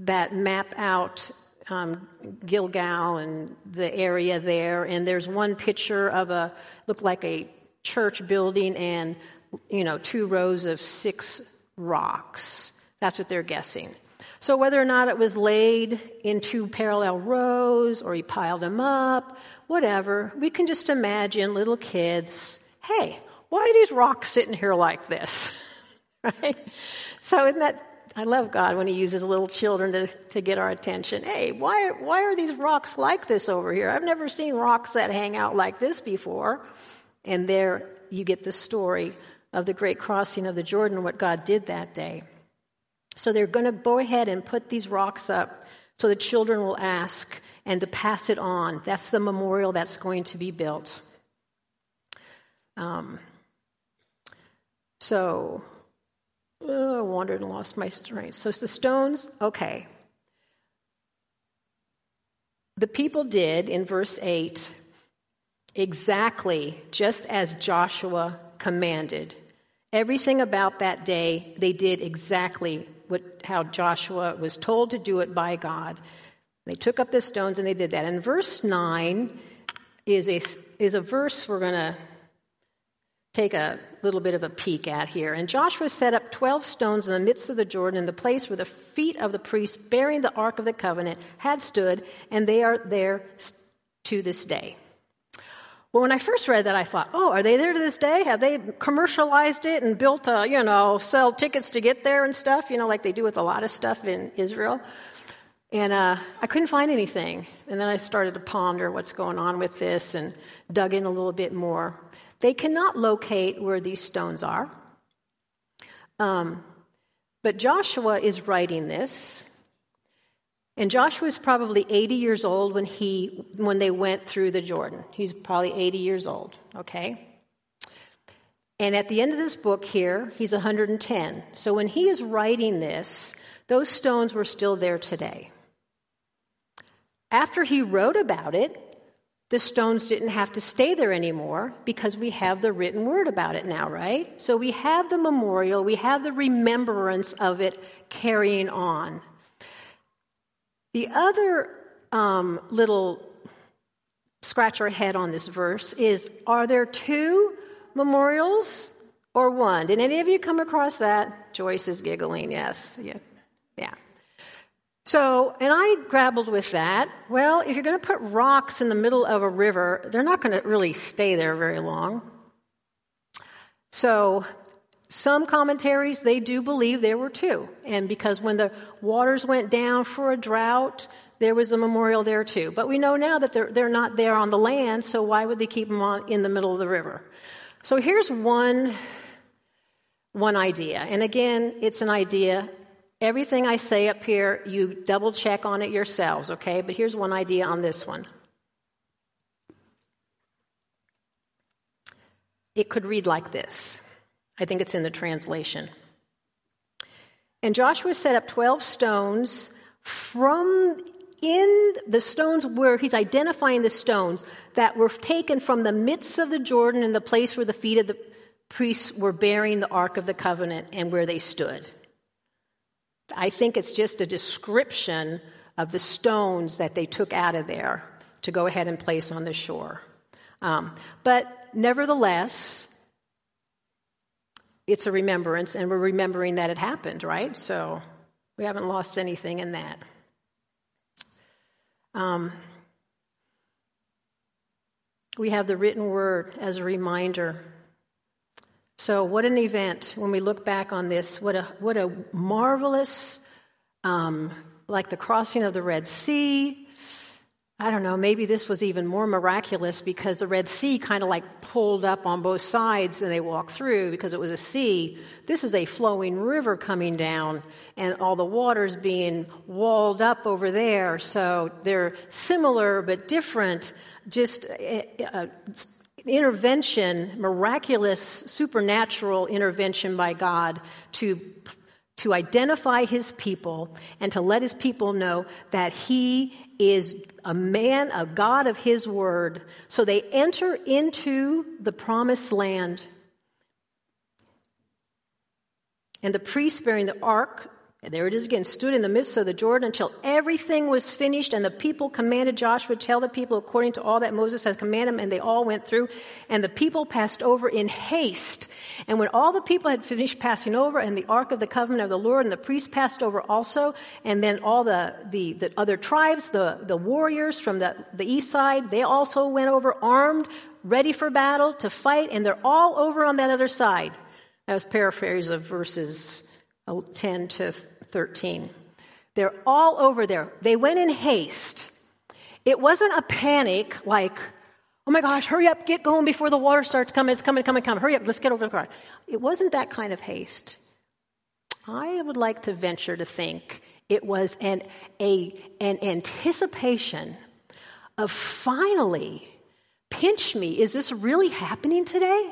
that 0.00 0.34
map 0.34 0.74
out 0.76 1.30
um, 1.68 2.08
Gilgal 2.44 3.16
and 3.16 3.56
the 3.70 3.92
area 3.94 4.40
there. 4.40 4.84
And 4.84 5.06
there's 5.06 5.26
one 5.26 5.56
picture 5.56 6.08
of 6.08 6.30
a, 6.30 6.52
looked 6.86 7.02
like 7.02 7.24
a 7.24 7.48
church 7.82 8.26
building 8.26 8.76
and, 8.76 9.16
you 9.68 9.84
know, 9.84 9.98
two 9.98 10.26
rows 10.26 10.64
of 10.64 10.80
six 10.80 11.40
rocks. 11.76 12.72
That's 13.00 13.18
what 13.18 13.28
they're 13.28 13.42
guessing. 13.42 13.94
So 14.40 14.56
whether 14.56 14.80
or 14.80 14.84
not 14.84 15.08
it 15.08 15.18
was 15.18 15.36
laid 15.36 16.00
in 16.22 16.40
two 16.40 16.68
parallel 16.68 17.18
rows 17.18 18.02
or 18.02 18.14
he 18.14 18.22
piled 18.22 18.60
them 18.60 18.80
up, 18.80 19.36
whatever, 19.66 20.32
we 20.38 20.50
can 20.50 20.66
just 20.66 20.88
imagine 20.88 21.54
little 21.54 21.76
kids, 21.76 22.60
hey, 22.84 23.18
why 23.48 23.60
are 23.60 23.72
these 23.72 23.92
rocks 23.92 24.30
sitting 24.30 24.52
here 24.52 24.74
like 24.74 25.06
this? 25.06 25.50
right? 26.22 26.56
So 27.22 27.46
isn't 27.46 27.60
that 27.60 27.82
I 28.18 28.24
love 28.24 28.50
God 28.50 28.78
when 28.78 28.86
He 28.86 28.94
uses 28.94 29.22
little 29.22 29.46
children 29.46 29.92
to, 29.92 30.06
to 30.30 30.40
get 30.40 30.56
our 30.56 30.70
attention. 30.70 31.22
Hey, 31.22 31.52
why, 31.52 31.90
why 31.90 32.22
are 32.22 32.34
these 32.34 32.54
rocks 32.54 32.96
like 32.96 33.28
this 33.28 33.50
over 33.50 33.74
here? 33.74 33.90
I've 33.90 34.02
never 34.02 34.30
seen 34.30 34.54
rocks 34.54 34.94
that 34.94 35.10
hang 35.10 35.36
out 35.36 35.54
like 35.54 35.78
this 35.78 36.00
before. 36.00 36.66
And 37.26 37.46
there 37.46 37.90
you 38.08 38.24
get 38.24 38.42
the 38.42 38.52
story 38.52 39.14
of 39.52 39.66
the 39.66 39.74
great 39.74 39.98
crossing 39.98 40.46
of 40.46 40.54
the 40.54 40.62
Jordan, 40.62 41.02
what 41.02 41.18
God 41.18 41.44
did 41.44 41.66
that 41.66 41.94
day. 41.94 42.22
So 43.16 43.32
they're 43.32 43.46
going 43.46 43.66
to 43.66 43.72
go 43.72 43.98
ahead 43.98 44.28
and 44.28 44.44
put 44.44 44.70
these 44.70 44.88
rocks 44.88 45.28
up 45.28 45.66
so 45.98 46.08
the 46.08 46.16
children 46.16 46.60
will 46.60 46.78
ask 46.78 47.38
and 47.66 47.80
to 47.82 47.86
pass 47.86 48.30
it 48.30 48.38
on. 48.38 48.80
That's 48.84 49.10
the 49.10 49.20
memorial 49.20 49.72
that's 49.72 49.98
going 49.98 50.24
to 50.24 50.38
be 50.38 50.52
built. 50.52 51.00
Um, 52.78 53.18
so, 55.00 55.62
oh, 56.68 56.98
I 56.98 57.00
wandered 57.00 57.40
and 57.40 57.50
lost 57.50 57.76
my 57.76 57.88
strength. 57.88 58.34
So 58.34 58.48
it's 58.48 58.58
the 58.58 58.68
stones, 58.68 59.28
okay. 59.40 59.86
The 62.76 62.86
people 62.86 63.24
did 63.24 63.68
in 63.68 63.84
verse 63.84 64.18
8 64.20 64.70
exactly 65.74 66.80
just 66.90 67.26
as 67.26 67.52
Joshua 67.54 68.38
commanded. 68.58 69.34
Everything 69.92 70.40
about 70.40 70.80
that 70.80 71.04
day, 71.04 71.54
they 71.58 71.72
did 71.72 72.00
exactly 72.00 72.86
what, 73.08 73.22
how 73.44 73.62
Joshua 73.62 74.34
was 74.34 74.56
told 74.56 74.90
to 74.90 74.98
do 74.98 75.20
it 75.20 75.34
by 75.34 75.56
God. 75.56 75.98
They 76.66 76.74
took 76.74 76.98
up 76.98 77.12
the 77.12 77.20
stones 77.20 77.58
and 77.58 77.66
they 77.66 77.74
did 77.74 77.92
that. 77.92 78.04
And 78.04 78.22
verse 78.22 78.64
9 78.64 79.38
is 80.04 80.28
a, 80.28 80.40
is 80.78 80.94
a 80.94 81.00
verse 81.00 81.48
we're 81.48 81.60
going 81.60 81.72
to 81.72 81.96
take 83.36 83.52
a 83.52 83.78
little 84.00 84.20
bit 84.20 84.32
of 84.32 84.42
a 84.42 84.48
peek 84.48 84.88
at 84.88 85.08
here. 85.08 85.34
And 85.34 85.46
Joshua 85.46 85.90
set 85.90 86.14
up 86.14 86.32
12 86.32 86.64
stones 86.64 87.06
in 87.06 87.12
the 87.12 87.20
midst 87.20 87.50
of 87.50 87.56
the 87.56 87.66
Jordan 87.66 87.98
in 87.98 88.06
the 88.06 88.12
place 88.12 88.48
where 88.48 88.56
the 88.56 88.64
feet 88.64 89.16
of 89.18 89.30
the 89.30 89.38
priests 89.38 89.76
bearing 89.76 90.22
the 90.22 90.32
Ark 90.32 90.58
of 90.58 90.64
the 90.64 90.72
Covenant 90.72 91.20
had 91.36 91.62
stood, 91.62 92.02
and 92.30 92.46
they 92.46 92.62
are 92.62 92.78
there 92.78 93.26
to 94.04 94.22
this 94.22 94.46
day. 94.46 94.76
Well, 95.92 96.00
when 96.00 96.12
I 96.12 96.18
first 96.18 96.48
read 96.48 96.64
that, 96.64 96.76
I 96.76 96.84
thought, 96.84 97.10
oh, 97.12 97.30
are 97.30 97.42
they 97.42 97.58
there 97.58 97.74
to 97.74 97.78
this 97.78 97.98
day? 97.98 98.24
Have 98.24 98.40
they 98.40 98.58
commercialized 98.78 99.66
it 99.66 99.82
and 99.82 99.98
built, 99.98 100.28
a, 100.28 100.46
you 100.48 100.62
know, 100.62 100.96
sell 100.96 101.32
tickets 101.32 101.70
to 101.70 101.82
get 101.82 102.04
there 102.04 102.24
and 102.24 102.34
stuff, 102.34 102.70
you 102.70 102.78
know, 102.78 102.88
like 102.88 103.02
they 103.02 103.12
do 103.12 103.22
with 103.22 103.36
a 103.36 103.42
lot 103.42 103.64
of 103.64 103.70
stuff 103.70 104.04
in 104.06 104.32
Israel? 104.36 104.80
And 105.72 105.92
uh, 105.92 106.16
I 106.40 106.46
couldn't 106.46 106.68
find 106.68 106.90
anything. 106.90 107.46
And 107.68 107.78
then 107.78 107.88
I 107.88 107.96
started 107.96 108.34
to 108.34 108.40
ponder 108.40 108.90
what's 108.90 109.12
going 109.12 109.38
on 109.38 109.58
with 109.58 109.78
this 109.78 110.14
and 110.14 110.32
dug 110.72 110.94
in 110.94 111.04
a 111.04 111.10
little 111.10 111.32
bit 111.32 111.52
more. 111.52 112.00
They 112.40 112.54
cannot 112.54 112.96
locate 112.96 113.60
where 113.60 113.80
these 113.80 114.00
stones 114.00 114.42
are. 114.42 114.70
Um, 116.18 116.64
but 117.42 117.56
Joshua 117.56 118.18
is 118.18 118.46
writing 118.46 118.88
this 118.88 119.44
and 120.76 120.90
Joshua 120.90 121.28
is 121.28 121.38
probably 121.38 121.86
80 121.88 122.16
years 122.16 122.44
old 122.44 122.74
when 122.74 122.84
he 122.84 123.44
when 123.56 123.78
they 123.78 123.90
went 123.90 124.26
through 124.26 124.50
the 124.50 124.60
Jordan. 124.60 125.04
He's 125.10 125.32
probably 125.32 125.72
80 125.72 125.98
years 125.98 126.26
old, 126.26 126.54
okay? 126.74 127.26
And 128.78 128.94
at 128.94 129.08
the 129.08 129.22
end 129.22 129.32
of 129.32 129.38
this 129.38 129.56
book 129.56 129.86
here, 129.86 130.32
he's 130.36 130.52
110. 130.52 131.42
So 131.54 131.72
when 131.72 131.88
he 131.88 132.10
is 132.10 132.22
writing 132.22 132.78
this, 132.78 133.34
those 133.68 133.88
stones 133.88 134.34
were 134.34 134.44
still 134.44 134.76
there 134.76 134.98
today. 134.98 135.50
After 137.30 137.64
he 137.64 137.80
wrote 137.80 138.16
about 138.16 138.54
it, 138.54 138.78
the 139.48 139.58
stones 139.58 140.08
didn't 140.08 140.28
have 140.28 140.52
to 140.52 140.60
stay 140.60 140.94
there 140.94 141.12
anymore 141.12 141.72
because 141.84 142.16
we 142.16 142.30
have 142.30 142.62
the 142.62 142.72
written 142.72 143.04
word 143.04 143.28
about 143.28 143.54
it 143.54 143.64
now, 143.64 143.88
right? 143.88 144.40
So 144.40 144.56
we 144.56 144.72
have 144.72 145.08
the 145.08 145.18
memorial, 145.18 145.84
we 145.84 145.94
have 145.96 146.24
the 146.24 146.32
remembrance 146.32 147.32
of 147.34 147.60
it 147.60 147.78
carrying 148.08 148.68
on. 148.68 149.20
The 150.94 151.08
other 151.14 151.68
um, 152.10 152.60
little 152.70 153.22
scratch 154.42 154.80
our 154.80 154.88
head 154.88 155.14
on 155.14 155.30
this 155.30 155.46
verse 155.46 155.92
is 155.92 156.28
are 156.46 156.66
there 156.66 156.86
two 156.86 157.54
memorials 157.94 158.92
or 159.34 159.50
one? 159.50 159.86
Did 159.86 160.00
any 160.00 160.20
of 160.20 160.28
you 160.28 160.38
come 160.38 160.58
across 160.58 160.98
that? 160.98 161.52
Joyce 161.52 161.88
is 161.88 162.02
giggling, 162.02 162.50
yes. 162.50 162.96
Yeah. 163.00 163.18
Yeah. 163.76 163.94
So, 165.06 165.54
and 165.60 165.72
I 165.72 166.02
grappled 166.08 166.48
with 166.48 166.72
that. 166.72 167.08
Well, 167.28 167.60
if 167.60 167.74
you're 167.74 167.84
going 167.84 167.98
to 167.98 168.06
put 168.06 168.18
rocks 168.20 168.80
in 168.80 168.88
the 168.88 168.96
middle 168.96 169.24
of 169.24 169.40
a 169.40 169.48
river, 169.48 170.02
they're 170.10 170.24
not 170.24 170.40
going 170.40 170.60
to 170.60 170.66
really 170.66 170.92
stay 170.92 171.36
there 171.36 171.54
very 171.54 171.78
long. 171.78 172.22
So, 173.92 174.44
some 175.08 175.46
commentaries, 175.46 176.20
they 176.20 176.40
do 176.40 176.60
believe 176.60 177.02
there 177.02 177.16
were 177.16 177.30
two. 177.30 177.68
And 177.84 178.08
because 178.08 178.40
when 178.40 178.56
the 178.56 178.72
waters 179.00 179.46
went 179.46 179.70
down 179.70 180.02
for 180.02 180.32
a 180.32 180.36
drought, 180.36 181.06
there 181.38 181.54
was 181.54 181.70
a 181.70 181.76
memorial 181.76 182.24
there 182.24 182.42
too. 182.42 182.72
But 182.74 182.88
we 182.88 182.98
know 182.98 183.14
now 183.14 183.38
that 183.38 183.52
they're, 183.52 183.70
they're 183.70 183.88
not 183.88 184.16
there 184.16 184.34
on 184.34 184.50
the 184.50 184.58
land, 184.58 185.04
so 185.04 185.22
why 185.22 185.46
would 185.46 185.60
they 185.60 185.68
keep 185.68 185.86
them 185.86 186.02
on, 186.02 186.28
in 186.28 186.42
the 186.42 186.48
middle 186.48 186.72
of 186.72 186.80
the 186.80 186.88
river? 186.88 187.22
So 187.84 187.98
here's 187.98 188.28
one, 188.28 188.92
one 190.32 190.56
idea. 190.56 190.98
And 190.98 191.22
again, 191.22 191.74
it's 191.80 192.02
an 192.02 192.10
idea. 192.10 192.68
Everything 193.20 193.66
I 193.66 193.76
say 193.76 194.08
up 194.08 194.22
here, 194.22 194.62
you 194.66 194.94
double 195.06 195.32
check 195.32 195.64
on 195.64 195.80
it 195.80 195.90
yourselves, 195.90 196.50
okay? 196.50 196.82
But 196.82 196.96
here's 196.96 197.16
one 197.16 197.32
idea 197.32 197.64
on 197.64 197.80
this 197.80 198.06
one. 198.06 198.26
It 202.74 202.90
could 202.90 203.06
read 203.06 203.26
like 203.26 203.52
this. 203.52 203.98
I 204.58 204.66
think 204.66 204.82
it's 204.82 204.94
in 204.94 205.02
the 205.02 205.10
translation. 205.10 205.88
And 207.62 207.74
Joshua 207.74 208.12
set 208.12 208.36
up 208.36 208.46
12 208.46 208.82
stones 208.82 209.70
from 210.02 210.96
in 211.42 211.92
the 212.06 212.20
stones 212.20 212.64
where 212.64 212.96
he's 212.96 213.14
identifying 213.14 213.82
the 213.82 213.90
stones 213.90 214.44
that 214.74 214.96
were 214.96 215.08
taken 215.08 215.60
from 215.60 215.82
the 215.82 215.92
midst 215.92 216.38
of 216.38 216.50
the 216.50 216.58
Jordan 216.58 217.02
in 217.02 217.12
the 217.12 217.20
place 217.20 217.56
where 217.56 217.66
the 217.66 217.72
feet 217.72 217.98
of 217.98 218.06
the 218.06 218.16
priests 218.68 219.12
were 219.12 219.32
bearing 219.32 219.80
the 219.80 219.90
Ark 219.90 220.16
of 220.16 220.26
the 220.26 220.34
Covenant 220.34 220.88
and 220.92 221.10
where 221.10 221.26
they 221.26 221.38
stood. 221.38 221.86
I 223.34 223.50
think 223.50 223.76
it's 223.76 223.92
just 223.92 224.20
a 224.20 224.26
description 224.26 225.40
of 225.78 225.92
the 225.92 225.98
stones 225.98 226.78
that 226.78 226.94
they 226.94 227.06
took 227.06 227.32
out 227.32 227.54
of 227.54 227.66
there 227.66 228.08
to 228.42 228.52
go 228.52 228.66
ahead 228.66 228.88
and 228.88 228.98
place 228.98 229.32
on 229.32 229.44
the 229.44 229.52
shore. 229.52 230.00
Um, 230.62 230.94
but 231.22 231.68
nevertheless, 231.74 232.88
it's 234.86 235.06
a 235.06 235.12
remembrance, 235.12 235.74
and 235.74 235.90
we're 235.90 235.98
remembering 235.98 236.54
that 236.56 236.70
it 236.70 236.78
happened, 236.78 237.24
right? 237.24 237.56
So 237.58 238.00
we 238.56 238.64
haven't 238.64 238.86
lost 238.86 239.18
anything 239.18 239.58
in 239.58 239.72
that. 239.72 239.98
Um, 242.14 242.52
we 245.36 245.50
have 245.50 245.66
the 245.66 245.76
written 245.76 246.08
word 246.08 246.54
as 246.58 246.78
a 246.78 246.84
reminder 246.84 247.62
so, 248.98 249.24
what 249.24 249.44
an 249.44 249.58
event 249.58 250.14
when 250.16 250.30
we 250.30 250.40
look 250.40 250.64
back 250.64 250.90
on 250.90 251.08
this. 251.10 251.40
What 251.40 251.54
a, 251.54 251.68
what 251.80 251.98
a 251.98 252.10
marvelous, 252.32 253.38
um, 254.04 254.50
like 254.88 255.10
the 255.10 255.18
crossing 255.18 255.64
of 255.64 255.74
the 255.74 255.82
Red 255.82 256.08
Sea. 256.08 256.86
I 257.78 257.90
don't 257.90 258.02
know, 258.02 258.16
maybe 258.16 258.46
this 258.46 258.70
was 258.70 258.82
even 258.82 259.06
more 259.06 259.26
miraculous 259.26 260.00
because 260.00 260.38
the 260.38 260.46
Red 260.46 260.66
Sea 260.66 260.98
kind 260.98 261.22
of 261.22 261.28
like 261.28 261.60
pulled 261.60 262.06
up 262.06 262.24
on 262.24 262.40
both 262.40 262.62
sides 262.62 263.20
and 263.20 263.30
they 263.30 263.40
walked 263.40 263.72
through 263.72 264.12
because 264.12 264.32
it 264.32 264.40
was 264.40 264.50
a 264.50 264.56
sea. 264.56 265.18
This 265.44 265.62
is 265.62 265.74
a 265.74 265.84
flowing 265.84 266.40
river 266.40 266.78
coming 266.78 267.16
down 267.16 267.62
and 267.98 268.14
all 268.14 268.34
the 268.34 268.46
waters 268.46 268.96
being 268.96 269.44
walled 269.66 270.22
up 270.22 270.46
over 270.46 270.70
there. 270.70 271.18
So 271.18 271.70
they're 271.82 272.16
similar 272.30 273.02
but 273.02 273.28
different, 273.28 273.92
just 274.26 274.64
uh, 274.64 275.02
uh, 275.34 275.46
intervention, 276.26 277.40
miraculous, 277.40 278.20
supernatural 278.46 279.46
intervention 279.46 280.16
by 280.16 280.32
God 280.32 280.80
to, 281.12 281.40
to 282.18 282.34
identify 282.34 283.04
his 283.04 283.32
people 283.32 283.96
and 284.20 284.32
to 284.32 284.40
let 284.40 284.62
his 284.62 284.74
people 284.74 285.12
know 285.12 285.46
that 285.70 285.92
he 285.92 286.54
is 286.78 287.14
a 287.44 287.54
man, 287.54 288.10
a 288.10 288.26
God 288.26 288.66
of 288.66 288.76
his 288.76 289.06
word. 289.06 289.62
So 289.88 290.04
they 290.04 290.22
enter 290.22 290.74
into 290.74 291.64
the 291.80 291.92
promised 291.92 292.52
land. 292.52 293.02
And 296.22 296.34
the 296.34 296.40
priests 296.40 296.80
bearing 296.80 297.06
the 297.06 297.20
ark 297.22 297.70
and 298.06 298.14
there 298.14 298.28
it 298.28 298.34
is 298.34 298.44
again, 298.44 298.62
stood 298.62 298.94
in 298.94 299.02
the 299.02 299.08
midst 299.08 299.36
of 299.36 299.46
the 299.46 299.52
Jordan 299.52 299.88
until 299.88 300.12
everything 300.22 300.86
was 300.86 301.10
finished, 301.10 301.52
and 301.52 301.64
the 301.64 301.72
people 301.72 302.08
commanded 302.08 302.56
Joshua 302.56 302.94
to 302.94 303.04
tell 303.04 303.18
the 303.18 303.28
people 303.28 303.58
according 303.58 303.94
to 303.94 304.02
all 304.02 304.20
that 304.20 304.32
Moses 304.32 304.62
has 304.62 304.76
commanded 304.76 305.14
them, 305.14 305.18
and 305.18 305.32
they 305.32 305.40
all 305.40 305.64
went 305.64 305.84
through, 305.84 306.06
and 306.48 306.62
the 306.62 306.68
people 306.68 307.04
passed 307.04 307.42
over 307.42 307.68
in 307.68 307.88
haste. 307.88 308.68
And 309.08 309.18
when 309.18 309.26
all 309.34 309.52
the 309.52 309.60
people 309.60 309.90
had 309.90 310.04
finished 310.04 310.38
passing 310.38 310.76
over, 310.76 311.00
and 311.00 311.18
the 311.18 311.24
ark 311.28 311.50
of 311.50 311.58
the 311.58 311.66
covenant 311.66 312.04
of 312.04 312.08
the 312.08 312.16
Lord, 312.16 312.46
and 312.46 312.52
the 312.52 312.56
priests 312.56 312.86
passed 312.86 313.24
over 313.24 313.42
also, 313.42 313.92
and 314.24 314.40
then 314.40 314.60
all 314.60 314.84
the, 314.84 315.12
the, 315.32 315.54
the 315.54 315.72
other 315.76 315.96
tribes, 315.96 316.50
the, 316.50 316.78
the 316.82 316.96
warriors 316.96 317.58
from 317.58 317.80
the, 317.80 317.96
the 318.14 318.24
east 318.24 318.52
side, 318.52 318.88
they 318.88 319.02
also 319.02 319.48
went 319.48 319.68
over 319.68 319.92
armed, 320.00 320.46
ready 320.84 321.12
for 321.12 321.28
battle, 321.28 321.72
to 321.72 321.90
fight, 321.90 322.28
and 322.30 322.46
they're 322.46 322.64
all 322.64 323.00
over 323.00 323.24
on 323.24 323.38
that 323.38 323.50
other 323.50 323.66
side. 323.66 324.12
That 324.68 324.74
was 324.74 324.84
paraphrase 324.84 325.50
of 325.50 325.62
verses 325.62 326.44
uh, 326.86 327.00
10 327.14 327.48
to 327.48 327.74
13. 328.12 328.70
They're 329.34 329.54
all 329.66 329.98
over 329.98 330.26
there. 330.26 330.52
They 330.62 330.76
went 330.76 330.98
in 330.98 331.10
haste. 331.10 331.90
It 332.64 332.80
wasn't 332.80 333.16
a 333.16 333.22
panic 333.22 334.06
like, 334.06 334.38
oh 335.06 335.10
my 335.10 335.20
gosh, 335.20 335.46
hurry 335.46 335.66
up, 335.66 335.86
get 335.86 336.02
going 336.02 336.24
before 336.24 336.50
the 336.50 336.58
water 336.58 336.82
starts 336.84 337.12
coming. 337.12 337.32
It's 337.32 337.42
coming, 337.42 337.62
coming, 337.62 337.82
coming. 337.82 338.00
Hurry 338.00 338.16
up, 338.16 338.22
let's 338.26 338.40
get 338.40 338.52
over 338.52 338.64
the 338.64 338.70
car. 338.70 338.88
It 339.26 339.40
wasn't 339.40 339.72
that 339.72 339.90
kind 339.90 340.12
of 340.12 340.20
haste. 340.20 340.78
I 341.86 342.20
would 342.22 342.36
like 342.36 342.62
to 342.62 342.72
venture 342.72 343.16
to 343.16 343.24
think 343.24 343.82
it 344.08 344.24
was 344.24 344.56
an, 344.60 344.82
a, 345.20 345.54
an 345.80 345.98
anticipation 346.02 347.36
of 348.18 348.30
finally, 348.30 349.46
pinch 350.10 350.54
me, 350.54 350.80
is 350.80 350.92
this 350.92 351.12
really 351.12 351.48
happening 351.48 352.04
today? 352.04 352.50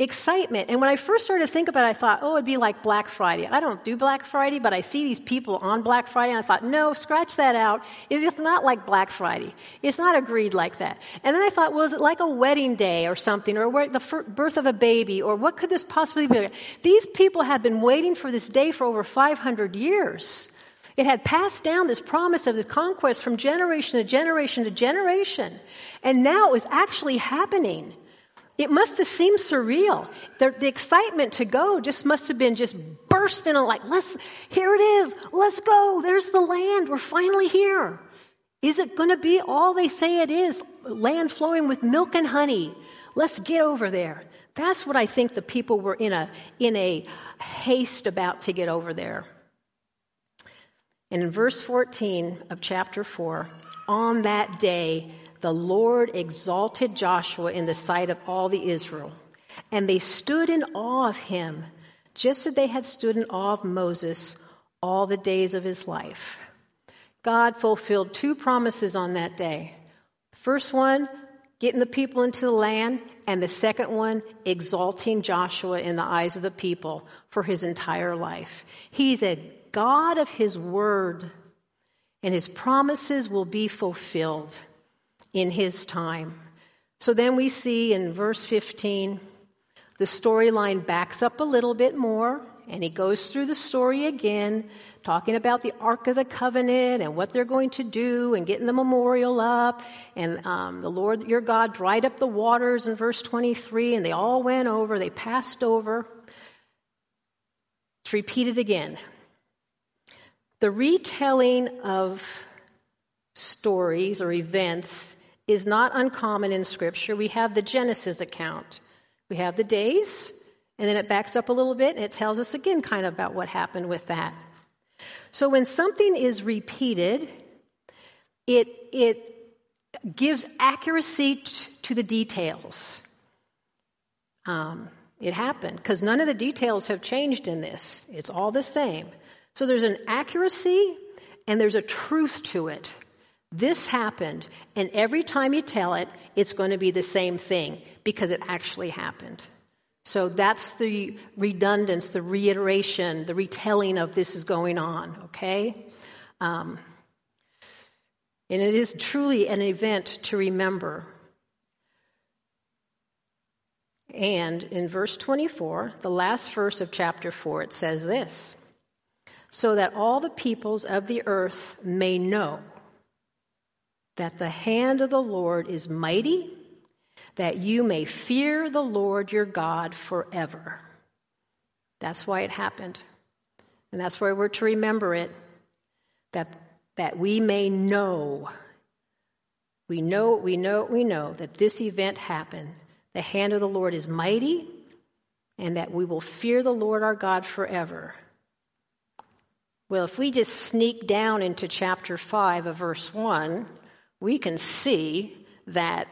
Excitement. 0.00 0.70
And 0.70 0.80
when 0.80 0.88
I 0.88 0.94
first 0.94 1.24
started 1.24 1.44
to 1.46 1.52
think 1.52 1.68
about 1.68 1.84
it, 1.84 1.88
I 1.88 1.92
thought, 1.92 2.20
oh, 2.22 2.36
it'd 2.36 2.44
be 2.44 2.56
like 2.56 2.84
Black 2.84 3.08
Friday. 3.08 3.48
I 3.48 3.58
don't 3.58 3.82
do 3.82 3.96
Black 3.96 4.24
Friday, 4.24 4.60
but 4.60 4.72
I 4.72 4.80
see 4.80 5.02
these 5.02 5.18
people 5.18 5.56
on 5.56 5.82
Black 5.82 6.06
Friday, 6.06 6.30
and 6.30 6.38
I 6.38 6.42
thought, 6.42 6.64
no, 6.64 6.94
scratch 6.94 7.34
that 7.36 7.56
out. 7.56 7.82
It's 8.08 8.38
not 8.38 8.64
like 8.64 8.86
Black 8.86 9.10
Friday. 9.10 9.52
It's 9.82 9.98
not 9.98 10.14
agreed 10.16 10.54
like 10.54 10.78
that. 10.78 10.98
And 11.24 11.34
then 11.34 11.42
I 11.42 11.50
thought, 11.50 11.74
well, 11.74 11.84
is 11.84 11.92
it 11.92 12.00
like 12.00 12.20
a 12.20 12.28
wedding 12.28 12.76
day 12.76 13.08
or 13.08 13.16
something, 13.16 13.58
or 13.58 13.88
the 13.88 14.24
birth 14.28 14.56
of 14.56 14.66
a 14.66 14.72
baby, 14.72 15.20
or 15.20 15.34
what 15.34 15.56
could 15.56 15.70
this 15.70 15.82
possibly 15.82 16.28
be? 16.28 16.48
These 16.82 17.06
people 17.06 17.42
had 17.42 17.62
been 17.62 17.80
waiting 17.80 18.14
for 18.14 18.30
this 18.30 18.48
day 18.48 18.70
for 18.70 18.84
over 18.84 19.02
500 19.02 19.74
years. 19.74 20.48
It 20.96 21.06
had 21.06 21.24
passed 21.24 21.64
down 21.64 21.88
this 21.88 22.00
promise 22.00 22.46
of 22.46 22.54
this 22.54 22.66
conquest 22.66 23.22
from 23.22 23.36
generation 23.36 23.98
to 23.98 24.04
generation 24.04 24.62
to 24.64 24.70
generation. 24.70 25.58
And 26.04 26.22
now 26.22 26.48
it 26.48 26.52
was 26.52 26.66
actually 26.70 27.16
happening. 27.16 27.94
It 28.58 28.72
must 28.72 28.98
have 28.98 29.06
seemed 29.06 29.38
surreal. 29.38 30.08
The, 30.40 30.52
the, 30.58 30.66
excitement 30.66 31.34
to 31.34 31.44
go 31.44 31.80
just 31.80 32.04
must 32.04 32.26
have 32.26 32.38
been 32.38 32.56
just 32.56 32.76
bursting 33.08 33.54
like, 33.54 33.84
let's, 33.86 34.16
here 34.48 34.74
it 34.74 34.80
is. 34.80 35.14
Let's 35.32 35.60
go. 35.60 36.00
There's 36.02 36.30
the 36.32 36.40
land. 36.40 36.88
We're 36.88 36.98
finally 36.98 37.46
here. 37.46 38.00
Is 38.60 38.80
it 38.80 38.96
going 38.96 39.10
to 39.10 39.16
be 39.16 39.40
all 39.40 39.74
they 39.74 39.86
say 39.86 40.22
it 40.22 40.30
is? 40.32 40.60
Land 40.82 41.30
flowing 41.30 41.68
with 41.68 41.84
milk 41.84 42.16
and 42.16 42.26
honey. 42.26 42.74
Let's 43.14 43.38
get 43.38 43.60
over 43.60 43.90
there. 43.90 44.24
That's 44.56 44.84
what 44.84 44.96
I 44.96 45.06
think 45.06 45.34
the 45.34 45.42
people 45.42 45.80
were 45.80 45.94
in 45.94 46.12
a, 46.12 46.28
in 46.58 46.74
a 46.74 47.04
haste 47.40 48.08
about 48.08 48.40
to 48.42 48.52
get 48.52 48.68
over 48.68 48.92
there. 48.92 49.24
And 51.12 51.22
in 51.22 51.30
verse 51.30 51.62
14 51.62 52.42
of 52.50 52.60
chapter 52.60 53.04
4, 53.04 53.48
on 53.86 54.22
that 54.22 54.58
day, 54.58 55.12
the 55.40 55.52
Lord 55.52 56.10
exalted 56.14 56.94
Joshua 56.94 57.52
in 57.52 57.66
the 57.66 57.74
sight 57.74 58.10
of 58.10 58.18
all 58.26 58.48
the 58.48 58.70
Israel, 58.70 59.12
and 59.70 59.88
they 59.88 59.98
stood 59.98 60.50
in 60.50 60.64
awe 60.74 61.08
of 61.08 61.16
him, 61.16 61.64
just 62.14 62.46
as 62.46 62.54
they 62.54 62.66
had 62.66 62.84
stood 62.84 63.16
in 63.16 63.24
awe 63.30 63.52
of 63.52 63.64
Moses 63.64 64.36
all 64.82 65.06
the 65.06 65.16
days 65.16 65.54
of 65.54 65.64
his 65.64 65.86
life. 65.86 66.38
God 67.22 67.60
fulfilled 67.60 68.14
two 68.14 68.34
promises 68.34 68.96
on 68.96 69.14
that 69.14 69.36
day. 69.36 69.74
First 70.34 70.72
one, 70.72 71.08
getting 71.58 71.80
the 71.80 71.86
people 71.86 72.22
into 72.22 72.46
the 72.46 72.50
land, 72.52 73.00
and 73.26 73.42
the 73.42 73.48
second 73.48 73.90
one, 73.90 74.22
exalting 74.44 75.22
Joshua 75.22 75.80
in 75.80 75.96
the 75.96 76.04
eyes 76.04 76.36
of 76.36 76.42
the 76.42 76.50
people 76.50 77.06
for 77.30 77.42
his 77.42 77.62
entire 77.62 78.16
life. 78.16 78.64
He's 78.90 79.22
a 79.22 79.38
God 79.72 80.16
of 80.18 80.28
his 80.28 80.56
word, 80.56 81.30
and 82.22 82.32
his 82.32 82.48
promises 82.48 83.28
will 83.28 83.44
be 83.44 83.68
fulfilled. 83.68 84.62
In 85.32 85.50
his 85.50 85.84
time. 85.86 86.40
So 87.00 87.14
then 87.14 87.36
we 87.36 87.48
see 87.48 87.92
in 87.92 88.12
verse 88.12 88.44
15, 88.44 89.20
the 89.98 90.04
storyline 90.04 90.84
backs 90.84 91.22
up 91.22 91.40
a 91.40 91.44
little 91.44 91.74
bit 91.74 91.96
more, 91.96 92.40
and 92.68 92.82
he 92.82 92.90
goes 92.90 93.30
through 93.30 93.46
the 93.46 93.54
story 93.54 94.06
again, 94.06 94.68
talking 95.04 95.36
about 95.36 95.62
the 95.62 95.72
Ark 95.80 96.06
of 96.06 96.16
the 96.16 96.24
Covenant 96.24 97.02
and 97.02 97.16
what 97.16 97.32
they're 97.32 97.44
going 97.44 97.70
to 97.70 97.84
do 97.84 98.34
and 98.34 98.46
getting 98.46 98.66
the 98.66 98.72
memorial 98.72 99.40
up. 99.40 99.82
And 100.16 100.44
um, 100.46 100.82
the 100.82 100.90
Lord 100.90 101.28
your 101.28 101.40
God 101.40 101.72
dried 101.72 102.04
up 102.04 102.18
the 102.18 102.26
waters 102.26 102.86
in 102.86 102.94
verse 102.94 103.22
23, 103.22 103.94
and 103.94 104.04
they 104.04 104.12
all 104.12 104.42
went 104.42 104.68
over, 104.68 104.98
they 104.98 105.10
passed 105.10 105.62
over. 105.62 106.06
It's 108.04 108.12
repeated 108.12 108.58
again. 108.58 108.98
The 110.60 110.70
retelling 110.70 111.68
of 111.80 112.47
stories 113.38 114.20
or 114.20 114.32
events 114.32 115.16
is 115.46 115.66
not 115.66 115.92
uncommon 115.94 116.52
in 116.52 116.64
Scripture. 116.64 117.16
We 117.16 117.28
have 117.28 117.54
the 117.54 117.62
Genesis 117.62 118.20
account, 118.20 118.80
we 119.30 119.36
have 119.36 119.56
the 119.56 119.64
days, 119.64 120.32
and 120.78 120.88
then 120.88 120.96
it 120.96 121.08
backs 121.08 121.36
up 121.36 121.48
a 121.48 121.52
little 121.52 121.74
bit 121.74 121.96
and 121.96 122.04
it 122.04 122.12
tells 122.12 122.38
us 122.38 122.54
again 122.54 122.82
kind 122.82 123.06
of 123.06 123.14
about 123.14 123.34
what 123.34 123.48
happened 123.48 123.88
with 123.88 124.06
that. 124.06 124.34
So 125.32 125.48
when 125.48 125.64
something 125.64 126.16
is 126.16 126.42
repeated, 126.42 127.28
it, 128.46 128.68
it 128.92 129.22
gives 130.14 130.48
accuracy 130.58 131.36
t- 131.36 131.66
to 131.82 131.94
the 131.94 132.02
details. 132.02 133.02
Um, 134.46 134.88
it 135.20 135.34
happened 135.34 135.76
because 135.76 136.02
none 136.02 136.20
of 136.20 136.26
the 136.26 136.34
details 136.34 136.86
have 136.86 137.02
changed 137.02 137.48
in 137.48 137.60
this. 137.60 138.08
It's 138.12 138.30
all 138.30 138.52
the 138.52 138.62
same. 138.62 139.08
So 139.54 139.66
there's 139.66 139.82
an 139.82 139.98
accuracy 140.06 140.96
and 141.46 141.60
there's 141.60 141.74
a 141.74 141.82
truth 141.82 142.42
to 142.44 142.68
it. 142.68 142.92
This 143.50 143.86
happened, 143.86 144.46
and 144.76 144.90
every 144.92 145.22
time 145.22 145.54
you 145.54 145.62
tell 145.62 145.94
it, 145.94 146.08
it's 146.36 146.52
going 146.52 146.70
to 146.70 146.78
be 146.78 146.90
the 146.90 147.02
same 147.02 147.38
thing 147.38 147.80
because 148.04 148.30
it 148.30 148.42
actually 148.46 148.90
happened. 148.90 149.46
So 150.04 150.28
that's 150.28 150.74
the 150.74 151.18
redundance, 151.36 152.10
the 152.10 152.22
reiteration, 152.22 153.26
the 153.26 153.34
retelling 153.34 153.98
of 153.98 154.14
this 154.14 154.36
is 154.36 154.44
going 154.44 154.78
on, 154.78 155.18
okay? 155.24 155.86
Um, 156.40 156.78
and 158.50 158.62
it 158.62 158.74
is 158.74 158.94
truly 158.98 159.48
an 159.48 159.60
event 159.60 160.18
to 160.24 160.36
remember. 160.36 161.06
And 164.14 164.62
in 164.62 164.88
verse 164.88 165.16
24, 165.16 165.92
the 166.00 166.10
last 166.10 166.52
verse 166.52 166.80
of 166.80 166.90
chapter 166.90 167.30
4, 167.30 167.62
it 167.62 167.72
says 167.72 168.06
this 168.06 168.56
So 169.50 169.74
that 169.74 169.94
all 169.94 170.20
the 170.20 170.30
peoples 170.30 170.84
of 170.84 171.06
the 171.06 171.22
earth 171.26 171.76
may 171.82 172.18
know 172.18 172.60
that 174.18 174.38
the 174.38 174.50
hand 174.50 175.00
of 175.00 175.10
the 175.10 175.22
Lord 175.22 175.68
is 175.68 175.88
mighty, 175.88 176.50
that 177.36 177.56
you 177.56 177.84
may 177.84 178.04
fear 178.04 178.68
the 178.68 178.82
Lord 178.82 179.30
your 179.30 179.44
God 179.44 179.94
forever. 179.94 180.80
That's 182.00 182.26
why 182.26 182.40
it 182.40 182.50
happened. 182.50 183.00
And 183.92 184.00
that's 184.00 184.20
why 184.20 184.32
we're 184.32 184.48
to 184.48 184.64
remember 184.64 185.14
it 185.14 185.30
that, 186.32 186.52
that 186.96 187.16
we 187.16 187.38
may 187.38 187.70
know. 187.70 188.50
We 189.88 190.02
know, 190.02 190.34
we 190.34 190.56
know, 190.56 190.84
we 190.84 191.04
know 191.04 191.34
that 191.34 191.54
this 191.54 191.80
event 191.80 192.18
happened. 192.18 192.70
The 193.14 193.22
hand 193.22 193.52
of 193.52 193.60
the 193.60 193.68
Lord 193.68 193.94
is 193.94 194.08
mighty, 194.08 194.68
and 195.58 195.76
that 195.76 195.92
we 195.92 196.04
will 196.04 196.20
fear 196.20 196.64
the 196.64 196.74
Lord 196.74 197.04
our 197.04 197.14
God 197.14 197.46
forever. 197.46 198.14
Well, 199.88 200.04
if 200.04 200.18
we 200.18 200.32
just 200.32 200.54
sneak 200.54 201.06
down 201.06 201.40
into 201.40 201.68
chapter 201.68 202.18
5 202.18 202.66
of 202.66 202.76
verse 202.76 203.14
1, 203.14 203.66
we 204.20 204.38
can 204.38 204.58
see 204.58 205.36
that 205.68 206.08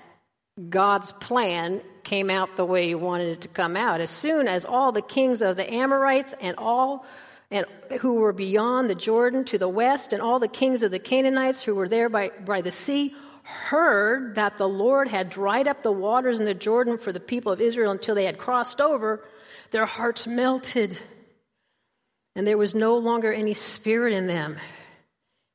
God's 0.69 1.13
plan 1.13 1.83
came 2.03 2.31
out 2.31 2.57
the 2.57 2.65
way 2.65 2.87
he 2.87 2.95
wanted 2.95 3.29
it 3.29 3.41
to 3.43 3.49
come 3.49 3.77
out. 3.77 4.01
As 4.01 4.11
soon 4.11 4.49
as 4.49 4.65
all 4.65 4.93
the 4.93 5.03
kings 5.03 5.43
of 5.43 5.57
the 5.57 5.71
Amorites 5.71 6.35
and 6.41 6.57
all 6.57 7.05
and 7.51 7.67
who 8.01 8.15
were 8.15 8.33
beyond 8.33 8.91
the 8.91 8.95
Jordan 8.95 9.45
to 9.45 9.59
the 9.59 9.69
west, 9.69 10.13
and 10.13 10.21
all 10.21 10.41
the 10.41 10.49
kings 10.49 10.83
of 10.83 10.91
the 10.91 10.99
Canaanites 10.99 11.63
who 11.63 11.75
were 11.75 11.89
there 11.89 12.09
by, 12.09 12.31
by 12.45 12.61
the 12.61 12.73
sea, 12.73 13.15
heard 13.45 14.35
that 14.35 14.59
the 14.59 14.69
Lord 14.69 15.07
had 15.07 15.31
dried 15.31 15.69
up 15.69 15.83
the 15.83 15.93
waters 15.93 16.41
in 16.41 16.47
the 16.47 16.55
Jordan 16.55 16.99
for 16.99 17.13
the 17.13 17.21
people 17.21 17.53
of 17.53 17.61
Israel 17.61 17.93
until 17.93 18.17
they 18.17 18.25
had 18.25 18.39
crossed 18.39 18.81
over, 18.81 19.25
their 19.71 19.87
hearts 19.87 20.27
melted. 20.27 20.99
And 22.35 22.47
there 22.47 22.59
was 22.59 22.75
no 22.75 22.97
longer 22.97 23.33
any 23.33 23.55
spirit 23.55 24.13
in 24.13 24.27
them 24.27 24.57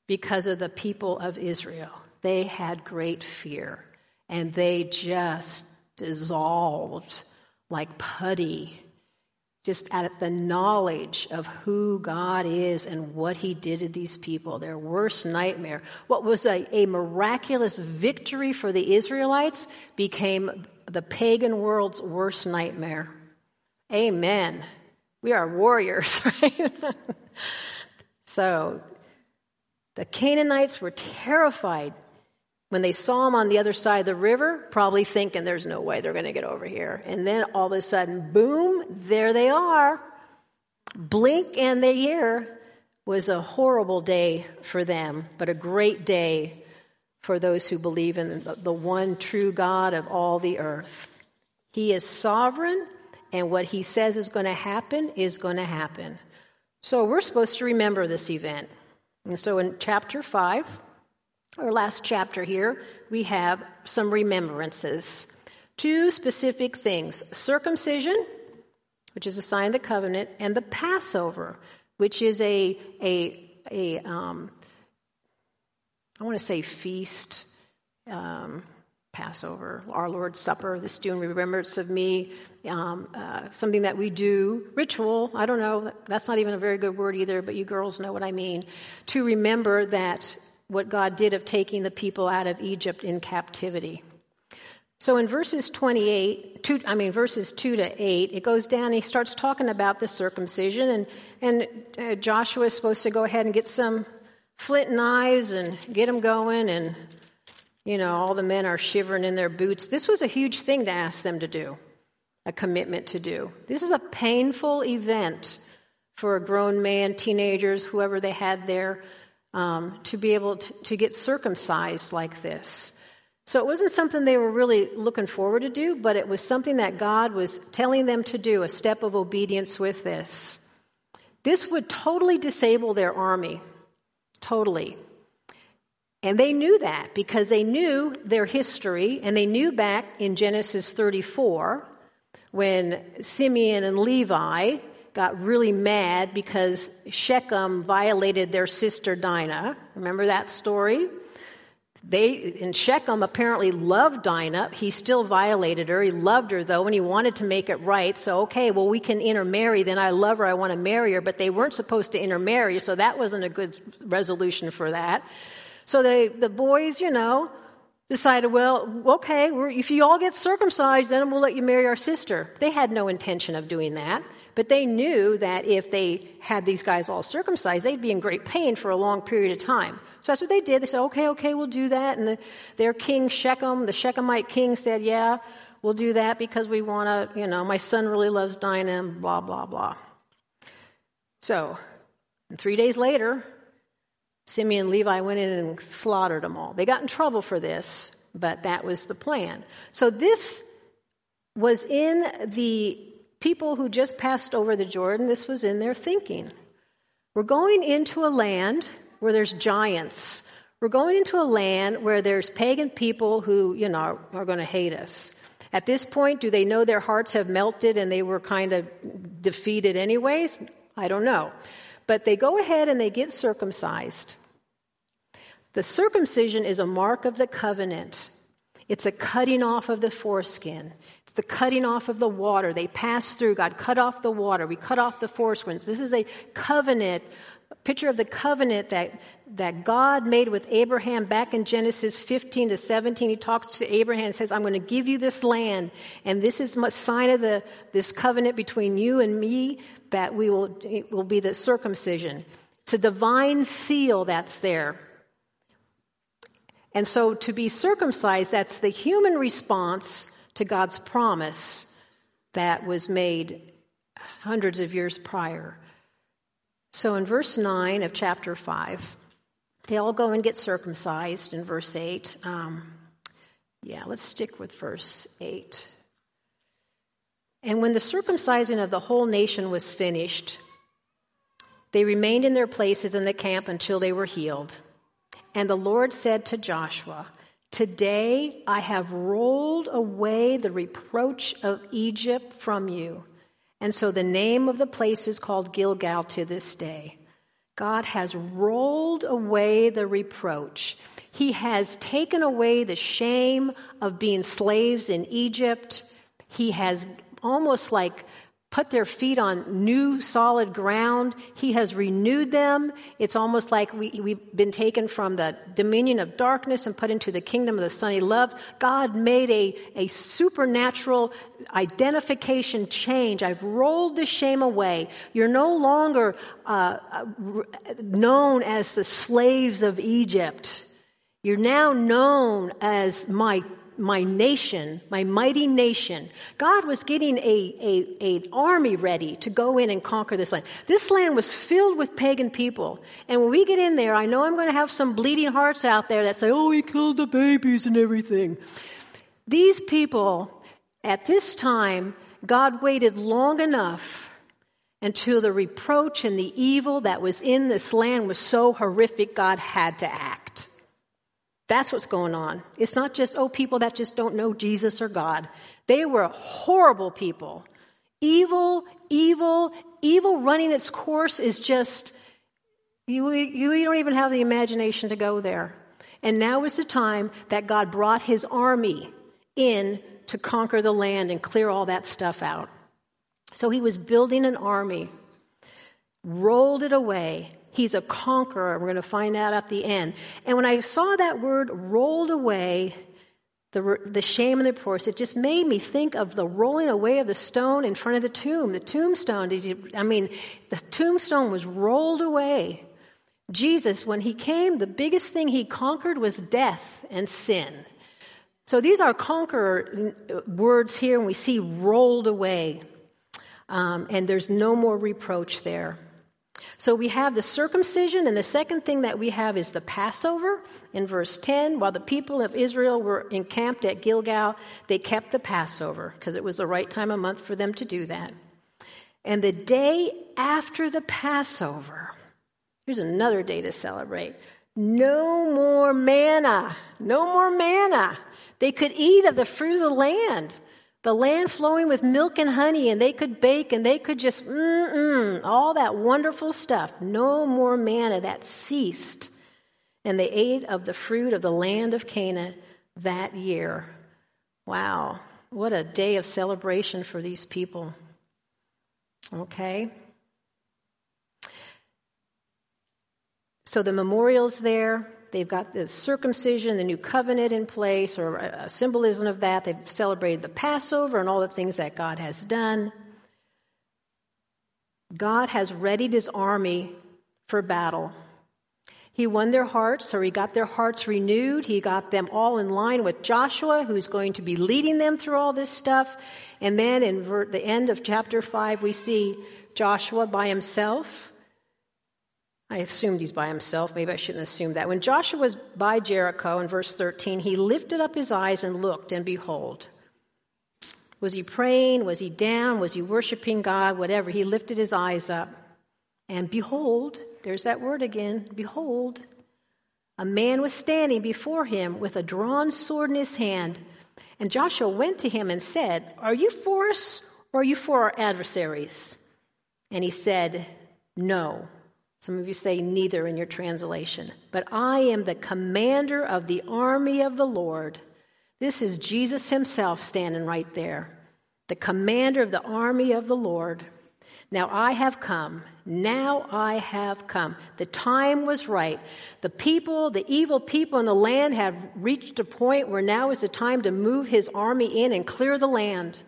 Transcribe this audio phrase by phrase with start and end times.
[0.07, 1.91] because of the people of Israel.
[2.21, 3.83] They had great fear
[4.29, 5.65] and they just
[5.97, 7.23] dissolved
[7.69, 8.81] like putty,
[9.63, 14.59] just at the knowledge of who God is and what He did to these people,
[14.59, 15.83] their worst nightmare.
[16.07, 23.09] What was a, a miraculous victory for the Israelites became the pagan world's worst nightmare.
[23.93, 24.63] Amen.
[25.21, 26.71] We are warriors, right?
[28.25, 28.81] so
[29.95, 31.93] the Canaanites were terrified
[32.71, 35.81] when they saw him on the other side of the river, probably thinking there's no
[35.81, 37.03] way they're going to get over here.
[37.05, 39.99] And then all of a sudden, boom, there they are.
[40.95, 42.47] Blink and they hear
[43.05, 46.63] was a horrible day for them, but a great day
[47.23, 51.09] for those who believe in the one true God of all the earth.
[51.73, 52.87] He is sovereign,
[53.33, 56.19] and what he says is going to happen is going to happen.
[56.83, 58.69] So we're supposed to remember this event.
[59.25, 60.65] And so in chapter 5,
[61.57, 65.27] our last chapter here, we have some remembrances.
[65.77, 68.25] Two specific things circumcision,
[69.15, 71.57] which is a sign of the covenant, and the Passover,
[71.97, 74.49] which is a, a, a um,
[76.19, 77.45] I want to say feast,
[78.09, 78.63] um,
[79.11, 82.31] Passover, our Lord's Supper, this do in remembrance of me,
[82.65, 86.77] um, uh, something that we do, ritual, I don't know, that's not even a very
[86.77, 88.63] good word either, but you girls know what I mean,
[89.07, 90.37] to remember that
[90.71, 94.03] what God did of taking the people out of Egypt in captivity.
[95.01, 99.01] So in verses 28, two, I mean verses 2 to 8, it goes down, he
[99.01, 101.07] starts talking about the circumcision, and,
[101.41, 104.05] and uh, Joshua is supposed to go ahead and get some
[104.59, 106.95] flint knives and get them going, and,
[107.83, 109.87] you know, all the men are shivering in their boots.
[109.87, 111.77] This was a huge thing to ask them to do,
[112.45, 113.51] a commitment to do.
[113.67, 115.57] This is a painful event
[116.15, 119.03] for a grown man, teenagers, whoever they had there
[119.53, 122.91] um, to be able to, to get circumcised like this.
[123.47, 126.77] So it wasn't something they were really looking forward to do, but it was something
[126.77, 130.59] that God was telling them to do, a step of obedience with this.
[131.43, 133.61] This would totally disable their army.
[134.39, 134.97] Totally.
[136.23, 140.93] And they knew that because they knew their history and they knew back in Genesis
[140.93, 141.87] 34
[142.51, 144.77] when Simeon and Levi
[145.13, 149.77] got really mad because Shechem violated their sister Dinah.
[149.95, 151.07] Remember that story?
[152.03, 154.71] they in Shechem apparently loved Dinah.
[154.73, 156.01] He still violated her.
[156.01, 158.17] He loved her though, and he wanted to make it right.
[158.17, 159.83] So okay, well we can intermarry.
[159.83, 160.45] Then I love her.
[160.45, 161.21] I want to marry her.
[161.21, 165.23] But they weren't supposed to intermarry, so that wasn't a good resolution for that.
[165.85, 167.51] So they, the boys, you know,
[168.09, 172.49] decided, well, okay, if you all get circumcised, then we'll let you marry our sister.
[172.59, 174.23] They had no intention of doing that.
[174.55, 178.45] But they knew that if they had these guys all circumcised, they'd be in great
[178.45, 179.99] pain for a long period of time.
[180.21, 180.81] So that's what they did.
[180.81, 182.17] They said, okay, okay, we'll do that.
[182.17, 182.37] And the,
[182.77, 185.37] their king Shechem, the Shechemite king said, yeah,
[185.81, 189.41] we'll do that because we want to, you know, my son really loves Dinah, blah,
[189.41, 189.95] blah, blah.
[191.41, 191.77] So,
[192.57, 193.43] three days later,
[194.47, 196.73] Simeon and Levi went in and slaughtered them all.
[196.73, 199.63] They got in trouble for this, but that was the plan.
[199.91, 200.63] So this
[201.55, 202.97] was in the
[203.41, 206.49] people who just passed over the Jordan, this was in their thinking.
[207.35, 208.87] We're going into a land
[209.19, 210.43] where there's giants.
[210.79, 214.63] We're going into a land where there's pagan people who, you know, are going to
[214.63, 215.33] hate us.
[215.73, 218.87] At this point, do they know their hearts have melted and they were kind of
[219.41, 220.61] defeated anyways?
[220.95, 221.51] I don't know.
[222.07, 224.35] But they go ahead and they get circumcised.
[225.73, 228.29] The circumcision is a mark of the covenant.
[228.91, 230.91] It's a cutting off of the foreskin.
[231.23, 232.73] It's the cutting off of the water.
[232.73, 233.55] They pass through.
[233.55, 234.67] God cut off the water.
[234.67, 235.85] We cut off the foreskins.
[235.85, 237.23] This is a covenant,
[237.71, 239.17] a picture of the covenant that,
[239.55, 243.29] that God made with Abraham back in Genesis 15 to 17.
[243.29, 245.91] He talks to Abraham and says, I'm going to give you this land.
[246.25, 250.49] And this is the sign of the, this covenant between you and me that we
[250.49, 252.43] will, it will be the circumcision.
[252.83, 254.99] It's a divine seal that's there.
[256.93, 261.85] And so to be circumcised, that's the human response to God's promise
[262.53, 263.71] that was made
[264.17, 265.77] hundreds of years prior.
[266.93, 269.17] So in verse 9 of chapter 5,
[269.87, 272.37] they all go and get circumcised in verse 8.
[272.43, 272.93] Um,
[273.83, 275.85] yeah, let's stick with verse 8.
[277.63, 280.57] And when the circumcising of the whole nation was finished,
[281.91, 284.77] they remained in their places in the camp until they were healed.
[285.53, 287.27] And the Lord said to Joshua,
[287.71, 293.23] Today I have rolled away the reproach of Egypt from you.
[293.79, 297.17] And so the name of the place is called Gilgal to this day.
[297.75, 300.97] God has rolled away the reproach.
[301.31, 306.03] He has taken away the shame of being slaves in Egypt.
[306.49, 307.07] He has
[307.41, 308.25] almost like
[308.71, 311.35] put their feet on new solid ground.
[311.55, 312.93] He has renewed them.
[313.19, 317.33] It's almost like we, we've been taken from the dominion of darkness and put into
[317.33, 318.57] the kingdom of the Son He loved.
[318.79, 321.33] God made a, a supernatural
[321.73, 323.43] identification change.
[323.43, 325.09] I've rolled the shame away.
[325.33, 327.25] You're no longer uh, uh
[328.01, 330.85] known as the slaves of Egypt.
[331.43, 333.63] You're now known as my
[334.01, 336.29] my nation, my mighty nation.
[336.57, 340.65] God was getting a, a, a army ready to go in and conquer this land.
[340.87, 342.99] This land was filled with pagan people.
[343.27, 345.85] And when we get in there, I know I'm going to have some bleeding hearts
[345.85, 348.57] out there that say, oh, he killed the babies and everything.
[349.47, 350.51] These people,
[351.03, 354.31] at this time, God waited long enough
[355.01, 359.59] until the reproach and the evil that was in this land was so horrific, God
[359.59, 360.69] had to act.
[361.71, 362.63] That's what's going on.
[362.77, 365.47] It's not just, oh, people that just don't know Jesus or God.
[365.87, 367.63] They were horrible people.
[368.19, 372.11] Evil, evil, evil running its course is just,
[373.07, 375.73] you, you, don't even have the imagination to go there.
[376.21, 379.09] And now is the time that God brought his army
[379.55, 382.67] in to conquer the land and clear all that stuff out.
[383.53, 385.09] So he was building an army,
[386.25, 388.77] rolled it away, He's a conqueror.
[388.77, 390.13] We're going to find out at the end.
[390.45, 392.95] And when I saw that word rolled away,
[393.71, 397.19] the, the shame and the reproach, it just made me think of the rolling away
[397.19, 398.73] of the stone in front of the tomb.
[398.73, 400.29] The tombstone, you, I mean,
[400.69, 402.83] the tombstone was rolled away.
[403.51, 407.85] Jesus, when he came, the biggest thing he conquered was death and sin.
[408.67, 410.13] So these are conqueror
[410.47, 412.83] words here, and we see rolled away.
[413.67, 415.97] Um, and there's no more reproach there.
[416.77, 420.61] So we have the circumcision, and the second thing that we have is the Passover
[420.93, 421.79] in verse 10.
[421.79, 424.55] While the people of Israel were encamped at Gilgal,
[424.87, 427.85] they kept the Passover because it was the right time of month for them to
[427.85, 428.33] do that.
[429.23, 432.11] And the day after the Passover,
[432.85, 434.35] here's another day to celebrate.
[434.75, 436.75] No more manna.
[436.99, 438.17] No more manna.
[438.59, 440.59] They could eat of the fruit of the land
[441.03, 444.45] the land flowing with milk and honey, and they could bake and they could just,
[444.45, 446.93] mm-mm, all that wonderful stuff.
[447.01, 449.31] No more manna that ceased.
[450.05, 452.55] And they ate of the fruit of the land of Canaan
[452.97, 453.95] that year.
[454.65, 457.93] Wow, what a day of celebration for these people.
[459.33, 459.91] Okay?
[463.65, 465.07] So the memorial's there.
[465.31, 469.63] They've got the circumcision, the new covenant in place, or a symbolism of that.
[469.63, 472.91] They've celebrated the Passover and all the things that God has done.
[475.15, 476.95] God has readied his army
[477.47, 478.11] for battle.
[479.13, 481.65] He won their hearts, or he got their hearts renewed.
[481.65, 485.37] He got them all in line with Joshua, who's going to be leading them through
[485.37, 486.15] all this stuff.
[486.61, 489.37] And then in the end of chapter 5, we see
[489.75, 491.30] Joshua by himself
[492.71, 493.93] I assumed he's by himself.
[493.93, 494.87] Maybe I shouldn't assume that.
[494.87, 499.11] When Joshua was by Jericho in verse 13, he lifted up his eyes and looked,
[499.11, 499.89] and behold.
[501.19, 502.05] Was he praying?
[502.05, 502.79] Was he down?
[502.79, 503.97] Was he worshiping God?
[503.97, 504.31] Whatever.
[504.31, 505.49] He lifted his eyes up.
[506.29, 509.21] And behold, there's that word again behold,
[510.17, 513.81] a man was standing before him with a drawn sword in his hand.
[514.39, 518.03] And Joshua went to him and said, Are you for us or are you for
[518.03, 519.17] our adversaries?
[519.91, 520.65] And he said,
[521.17, 521.67] No.
[522.21, 524.31] Some of you say neither in your translation.
[524.51, 527.99] But I am the commander of the army of the Lord.
[528.59, 531.17] This is Jesus himself standing right there.
[531.67, 533.83] The commander of the army of the Lord.
[534.51, 535.63] Now I have come.
[535.83, 537.55] Now I have come.
[537.77, 538.99] The time was right.
[539.41, 543.41] The people, the evil people in the land have reached a point where now is
[543.41, 546.21] the time to move his army in and clear the land.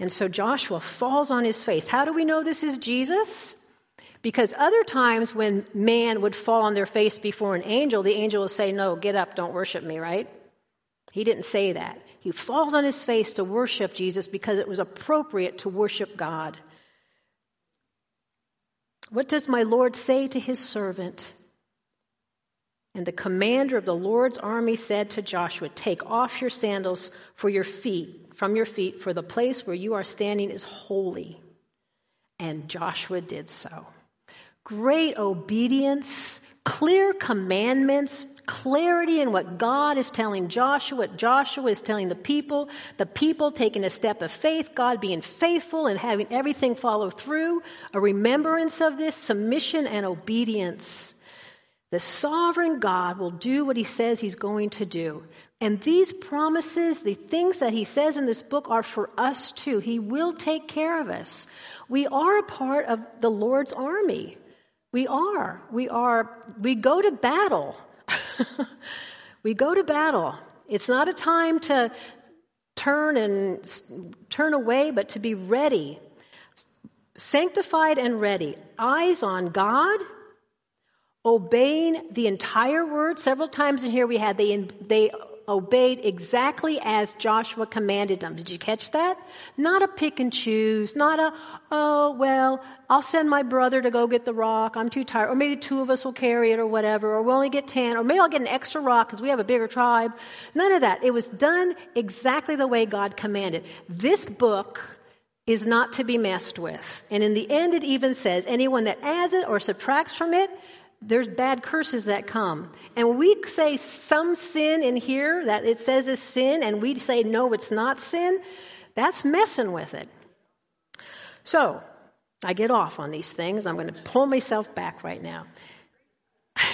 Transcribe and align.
And 0.00 0.10
so 0.10 0.28
Joshua 0.28 0.80
falls 0.80 1.30
on 1.30 1.44
his 1.44 1.62
face. 1.62 1.86
How 1.86 2.04
do 2.04 2.12
we 2.12 2.24
know 2.24 2.42
this 2.42 2.64
is 2.64 2.78
Jesus? 2.78 3.54
Because 4.22 4.54
other 4.56 4.82
times 4.84 5.34
when 5.34 5.66
man 5.74 6.20
would 6.22 6.34
fall 6.34 6.62
on 6.62 6.74
their 6.74 6.86
face 6.86 7.18
before 7.18 7.54
an 7.54 7.62
angel, 7.64 8.02
the 8.02 8.14
angel 8.14 8.40
will 8.40 8.48
say, 8.48 8.72
No, 8.72 8.96
get 8.96 9.14
up, 9.14 9.36
don't 9.36 9.52
worship 9.52 9.84
me, 9.84 9.98
right? 9.98 10.28
He 11.12 11.24
didn't 11.24 11.44
say 11.44 11.72
that. 11.72 12.00
He 12.20 12.32
falls 12.32 12.74
on 12.74 12.84
his 12.84 13.04
face 13.04 13.34
to 13.34 13.44
worship 13.44 13.94
Jesus 13.94 14.26
because 14.26 14.58
it 14.58 14.66
was 14.66 14.78
appropriate 14.78 15.58
to 15.58 15.68
worship 15.68 16.16
God. 16.16 16.56
What 19.10 19.28
does 19.28 19.46
my 19.46 19.62
Lord 19.62 19.94
say 19.94 20.26
to 20.28 20.40
his 20.40 20.58
servant? 20.58 21.32
And 22.94 23.04
the 23.04 23.12
commander 23.12 23.76
of 23.76 23.84
the 23.84 23.94
Lord's 23.94 24.38
army 24.38 24.76
said 24.76 25.10
to 25.10 25.22
Joshua, 25.22 25.68
Take 25.68 26.06
off 26.06 26.40
your 26.40 26.50
sandals 26.50 27.10
for 27.34 27.48
your 27.48 27.64
feet 27.64 28.23
from 28.34 28.56
your 28.56 28.66
feet, 28.66 29.00
for 29.00 29.12
the 29.12 29.22
place 29.22 29.66
where 29.66 29.76
you 29.76 29.94
are 29.94 30.04
standing 30.04 30.50
is 30.50 30.62
holy. 30.62 31.40
And 32.38 32.68
Joshua 32.68 33.20
did 33.20 33.48
so. 33.48 33.86
Great 34.64 35.18
obedience, 35.18 36.40
clear 36.64 37.12
commandments, 37.12 38.26
clarity 38.46 39.20
in 39.20 39.32
what 39.32 39.58
God 39.58 39.98
is 39.98 40.10
telling 40.10 40.48
Joshua, 40.48 40.98
what 40.98 41.16
Joshua 41.16 41.70
is 41.70 41.82
telling 41.82 42.08
the 42.08 42.14
people, 42.14 42.68
the 42.96 43.06
people 43.06 43.52
taking 43.52 43.84
a 43.84 43.90
step 43.90 44.22
of 44.22 44.32
faith, 44.32 44.70
God 44.74 45.00
being 45.00 45.20
faithful 45.20 45.86
and 45.86 45.98
having 45.98 46.26
everything 46.30 46.74
follow 46.74 47.10
through, 47.10 47.62
a 47.92 48.00
remembrance 48.00 48.80
of 48.80 48.96
this, 48.96 49.14
submission 49.14 49.86
and 49.86 50.06
obedience. 50.06 51.14
The 51.90 52.00
sovereign 52.00 52.80
God 52.80 53.18
will 53.18 53.30
do 53.30 53.64
what 53.64 53.76
he 53.76 53.84
says 53.84 54.18
he's 54.18 54.34
going 54.34 54.70
to 54.70 54.84
do. 54.84 55.24
And 55.60 55.80
these 55.80 56.12
promises, 56.12 57.02
the 57.02 57.14
things 57.14 57.60
that 57.60 57.72
he 57.72 57.84
says 57.84 58.16
in 58.16 58.26
this 58.26 58.42
book, 58.42 58.68
are 58.68 58.82
for 58.82 59.10
us 59.16 59.52
too. 59.52 59.78
He 59.78 59.98
will 59.98 60.34
take 60.34 60.68
care 60.68 61.00
of 61.00 61.08
us. 61.08 61.46
We 61.88 62.06
are 62.06 62.38
a 62.38 62.42
part 62.42 62.86
of 62.86 63.00
the 63.20 63.30
Lord's 63.30 63.72
army. 63.72 64.36
We 64.92 65.06
are. 65.06 65.62
We 65.72 65.88
are. 65.88 66.30
We 66.60 66.74
go 66.74 67.00
to 67.00 67.10
battle. 67.12 67.76
we 69.42 69.54
go 69.54 69.74
to 69.74 69.84
battle. 69.84 70.34
It's 70.68 70.88
not 70.88 71.08
a 71.08 71.12
time 71.12 71.60
to 71.60 71.90
turn 72.76 73.16
and 73.16 73.60
turn 74.30 74.54
away, 74.54 74.90
but 74.90 75.10
to 75.10 75.18
be 75.18 75.34
ready. 75.34 75.98
Sanctified 77.16 77.98
and 77.98 78.20
ready. 78.20 78.56
Eyes 78.78 79.22
on 79.22 79.50
God, 79.50 80.00
obeying 81.24 82.08
the 82.10 82.26
entire 82.26 82.84
word. 82.84 83.18
Several 83.18 83.48
times 83.48 83.84
in 83.84 83.90
here 83.90 84.06
we 84.06 84.16
had 84.16 84.36
they, 84.36 84.56
they 84.86 85.10
obeyed 85.48 86.00
exactly 86.04 86.80
as 86.82 87.12
Joshua 87.14 87.66
commanded 87.66 88.20
them. 88.20 88.36
Did 88.36 88.50
you 88.50 88.58
catch 88.58 88.90
that? 88.92 89.18
Not 89.56 89.82
a 89.82 89.88
pick 89.88 90.20
and 90.20 90.32
choose, 90.32 90.96
not 90.96 91.18
a, 91.18 91.32
oh, 91.70 92.14
well, 92.18 92.62
I'll 92.88 93.02
send 93.02 93.28
my 93.30 93.42
brother 93.42 93.82
to 93.82 93.90
go 93.90 94.06
get 94.06 94.24
the 94.24 94.34
rock. 94.34 94.76
I'm 94.76 94.88
too 94.88 95.04
tired. 95.04 95.30
Or 95.30 95.34
maybe 95.34 95.56
two 95.56 95.80
of 95.80 95.90
us 95.90 96.04
will 96.04 96.12
carry 96.12 96.52
it 96.52 96.58
or 96.58 96.66
whatever. 96.66 97.14
Or 97.14 97.22
we'll 97.22 97.36
only 97.36 97.50
get 97.50 97.66
10. 97.66 97.96
Or 97.96 98.04
maybe 98.04 98.20
I'll 98.20 98.28
get 98.28 98.40
an 98.40 98.46
extra 98.46 98.80
rock 98.80 99.08
because 99.08 99.22
we 99.22 99.28
have 99.28 99.38
a 99.38 99.44
bigger 99.44 99.68
tribe. 99.68 100.12
None 100.54 100.72
of 100.72 100.80
that. 100.82 101.02
It 101.02 101.12
was 101.12 101.26
done 101.26 101.74
exactly 101.94 102.56
the 102.56 102.66
way 102.66 102.86
God 102.86 103.16
commanded. 103.16 103.64
This 103.88 104.24
book 104.24 104.80
is 105.46 105.66
not 105.66 105.92
to 105.94 106.04
be 106.04 106.16
messed 106.16 106.58
with. 106.58 107.02
And 107.10 107.22
in 107.22 107.34
the 107.34 107.50
end, 107.50 107.74
it 107.74 107.84
even 107.84 108.14
says 108.14 108.46
anyone 108.46 108.84
that 108.84 108.98
adds 109.02 109.34
it 109.34 109.46
or 109.46 109.60
subtracts 109.60 110.14
from 110.14 110.32
it 110.32 110.50
there's 111.06 111.28
bad 111.28 111.62
curses 111.62 112.06
that 112.06 112.26
come. 112.26 112.70
And 112.96 113.18
we 113.18 113.36
say 113.46 113.76
some 113.76 114.34
sin 114.34 114.82
in 114.82 114.96
here 114.96 115.44
that 115.46 115.64
it 115.64 115.78
says 115.78 116.08
is 116.08 116.20
sin, 116.20 116.62
and 116.62 116.80
we 116.80 116.98
say 116.98 117.22
no, 117.22 117.52
it's 117.52 117.70
not 117.70 118.00
sin, 118.00 118.40
that's 118.94 119.24
messing 119.24 119.72
with 119.72 119.94
it. 119.94 120.08
So, 121.44 121.82
I 122.42 122.52
get 122.52 122.70
off 122.70 122.98
on 122.98 123.10
these 123.10 123.32
things. 123.32 123.66
I'm 123.66 123.76
going 123.76 123.92
to 123.92 124.02
pull 124.02 124.26
myself 124.26 124.74
back 124.74 125.02
right 125.02 125.22
now. 125.22 125.46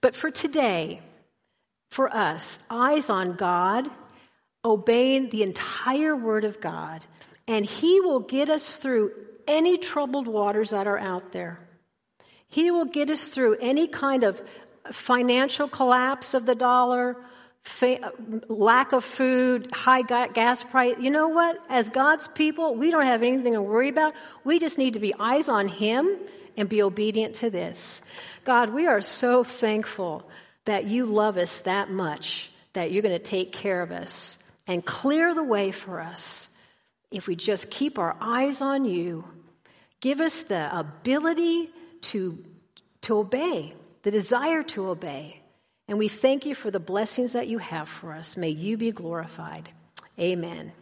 but 0.00 0.14
for 0.14 0.30
today, 0.30 1.02
for 1.90 2.14
us, 2.14 2.58
eyes 2.70 3.10
on 3.10 3.36
God, 3.36 3.90
obeying 4.64 5.30
the 5.30 5.42
entire 5.42 6.14
Word 6.16 6.44
of 6.44 6.60
God, 6.60 7.04
and 7.48 7.64
He 7.64 8.00
will 8.00 8.20
get 8.20 8.48
us 8.48 8.76
through 8.76 9.12
any 9.46 9.78
troubled 9.78 10.26
waters 10.26 10.70
that 10.70 10.86
are 10.86 10.98
out 10.98 11.32
there. 11.32 11.65
He 12.48 12.70
will 12.70 12.84
get 12.84 13.10
us 13.10 13.28
through 13.28 13.56
any 13.60 13.88
kind 13.88 14.24
of 14.24 14.40
financial 14.92 15.68
collapse 15.68 16.34
of 16.34 16.46
the 16.46 16.54
dollar, 16.54 17.16
fa- 17.62 18.12
lack 18.48 18.92
of 18.92 19.04
food, 19.04 19.70
high 19.72 20.02
gas 20.02 20.62
price. 20.62 20.96
You 21.00 21.10
know 21.10 21.28
what? 21.28 21.58
As 21.68 21.88
God's 21.88 22.28
people, 22.28 22.74
we 22.74 22.90
don't 22.90 23.06
have 23.06 23.22
anything 23.22 23.54
to 23.54 23.62
worry 23.62 23.88
about. 23.88 24.14
We 24.44 24.58
just 24.58 24.78
need 24.78 24.94
to 24.94 25.00
be 25.00 25.14
eyes 25.18 25.48
on 25.48 25.68
Him 25.68 26.16
and 26.56 26.68
be 26.68 26.82
obedient 26.82 27.34
to 27.36 27.50
this. 27.50 28.00
God, 28.44 28.72
we 28.72 28.86
are 28.86 29.00
so 29.00 29.44
thankful 29.44 30.28
that 30.64 30.84
you 30.84 31.06
love 31.06 31.36
us 31.36 31.60
that 31.62 31.90
much, 31.90 32.50
that 32.72 32.92
you're 32.92 33.02
going 33.02 33.16
to 33.16 33.18
take 33.18 33.52
care 33.52 33.82
of 33.82 33.90
us 33.90 34.38
and 34.66 34.84
clear 34.84 35.34
the 35.34 35.42
way 35.42 35.72
for 35.72 36.00
us 36.00 36.48
if 37.10 37.26
we 37.26 37.36
just 37.36 37.70
keep 37.70 37.98
our 37.98 38.16
eyes 38.20 38.60
on 38.60 38.84
you. 38.84 39.24
Give 40.00 40.20
us 40.20 40.42
the 40.44 40.76
ability 40.76 41.70
to, 42.02 42.44
to 43.02 43.18
obey, 43.18 43.74
the 44.02 44.10
desire 44.10 44.62
to 44.62 44.88
obey. 44.88 45.40
And 45.88 45.98
we 45.98 46.08
thank 46.08 46.46
you 46.46 46.54
for 46.54 46.70
the 46.70 46.80
blessings 46.80 47.34
that 47.34 47.48
you 47.48 47.58
have 47.58 47.88
for 47.88 48.12
us. 48.12 48.36
May 48.36 48.50
you 48.50 48.76
be 48.76 48.90
glorified. 48.90 49.70
Amen. 50.18 50.72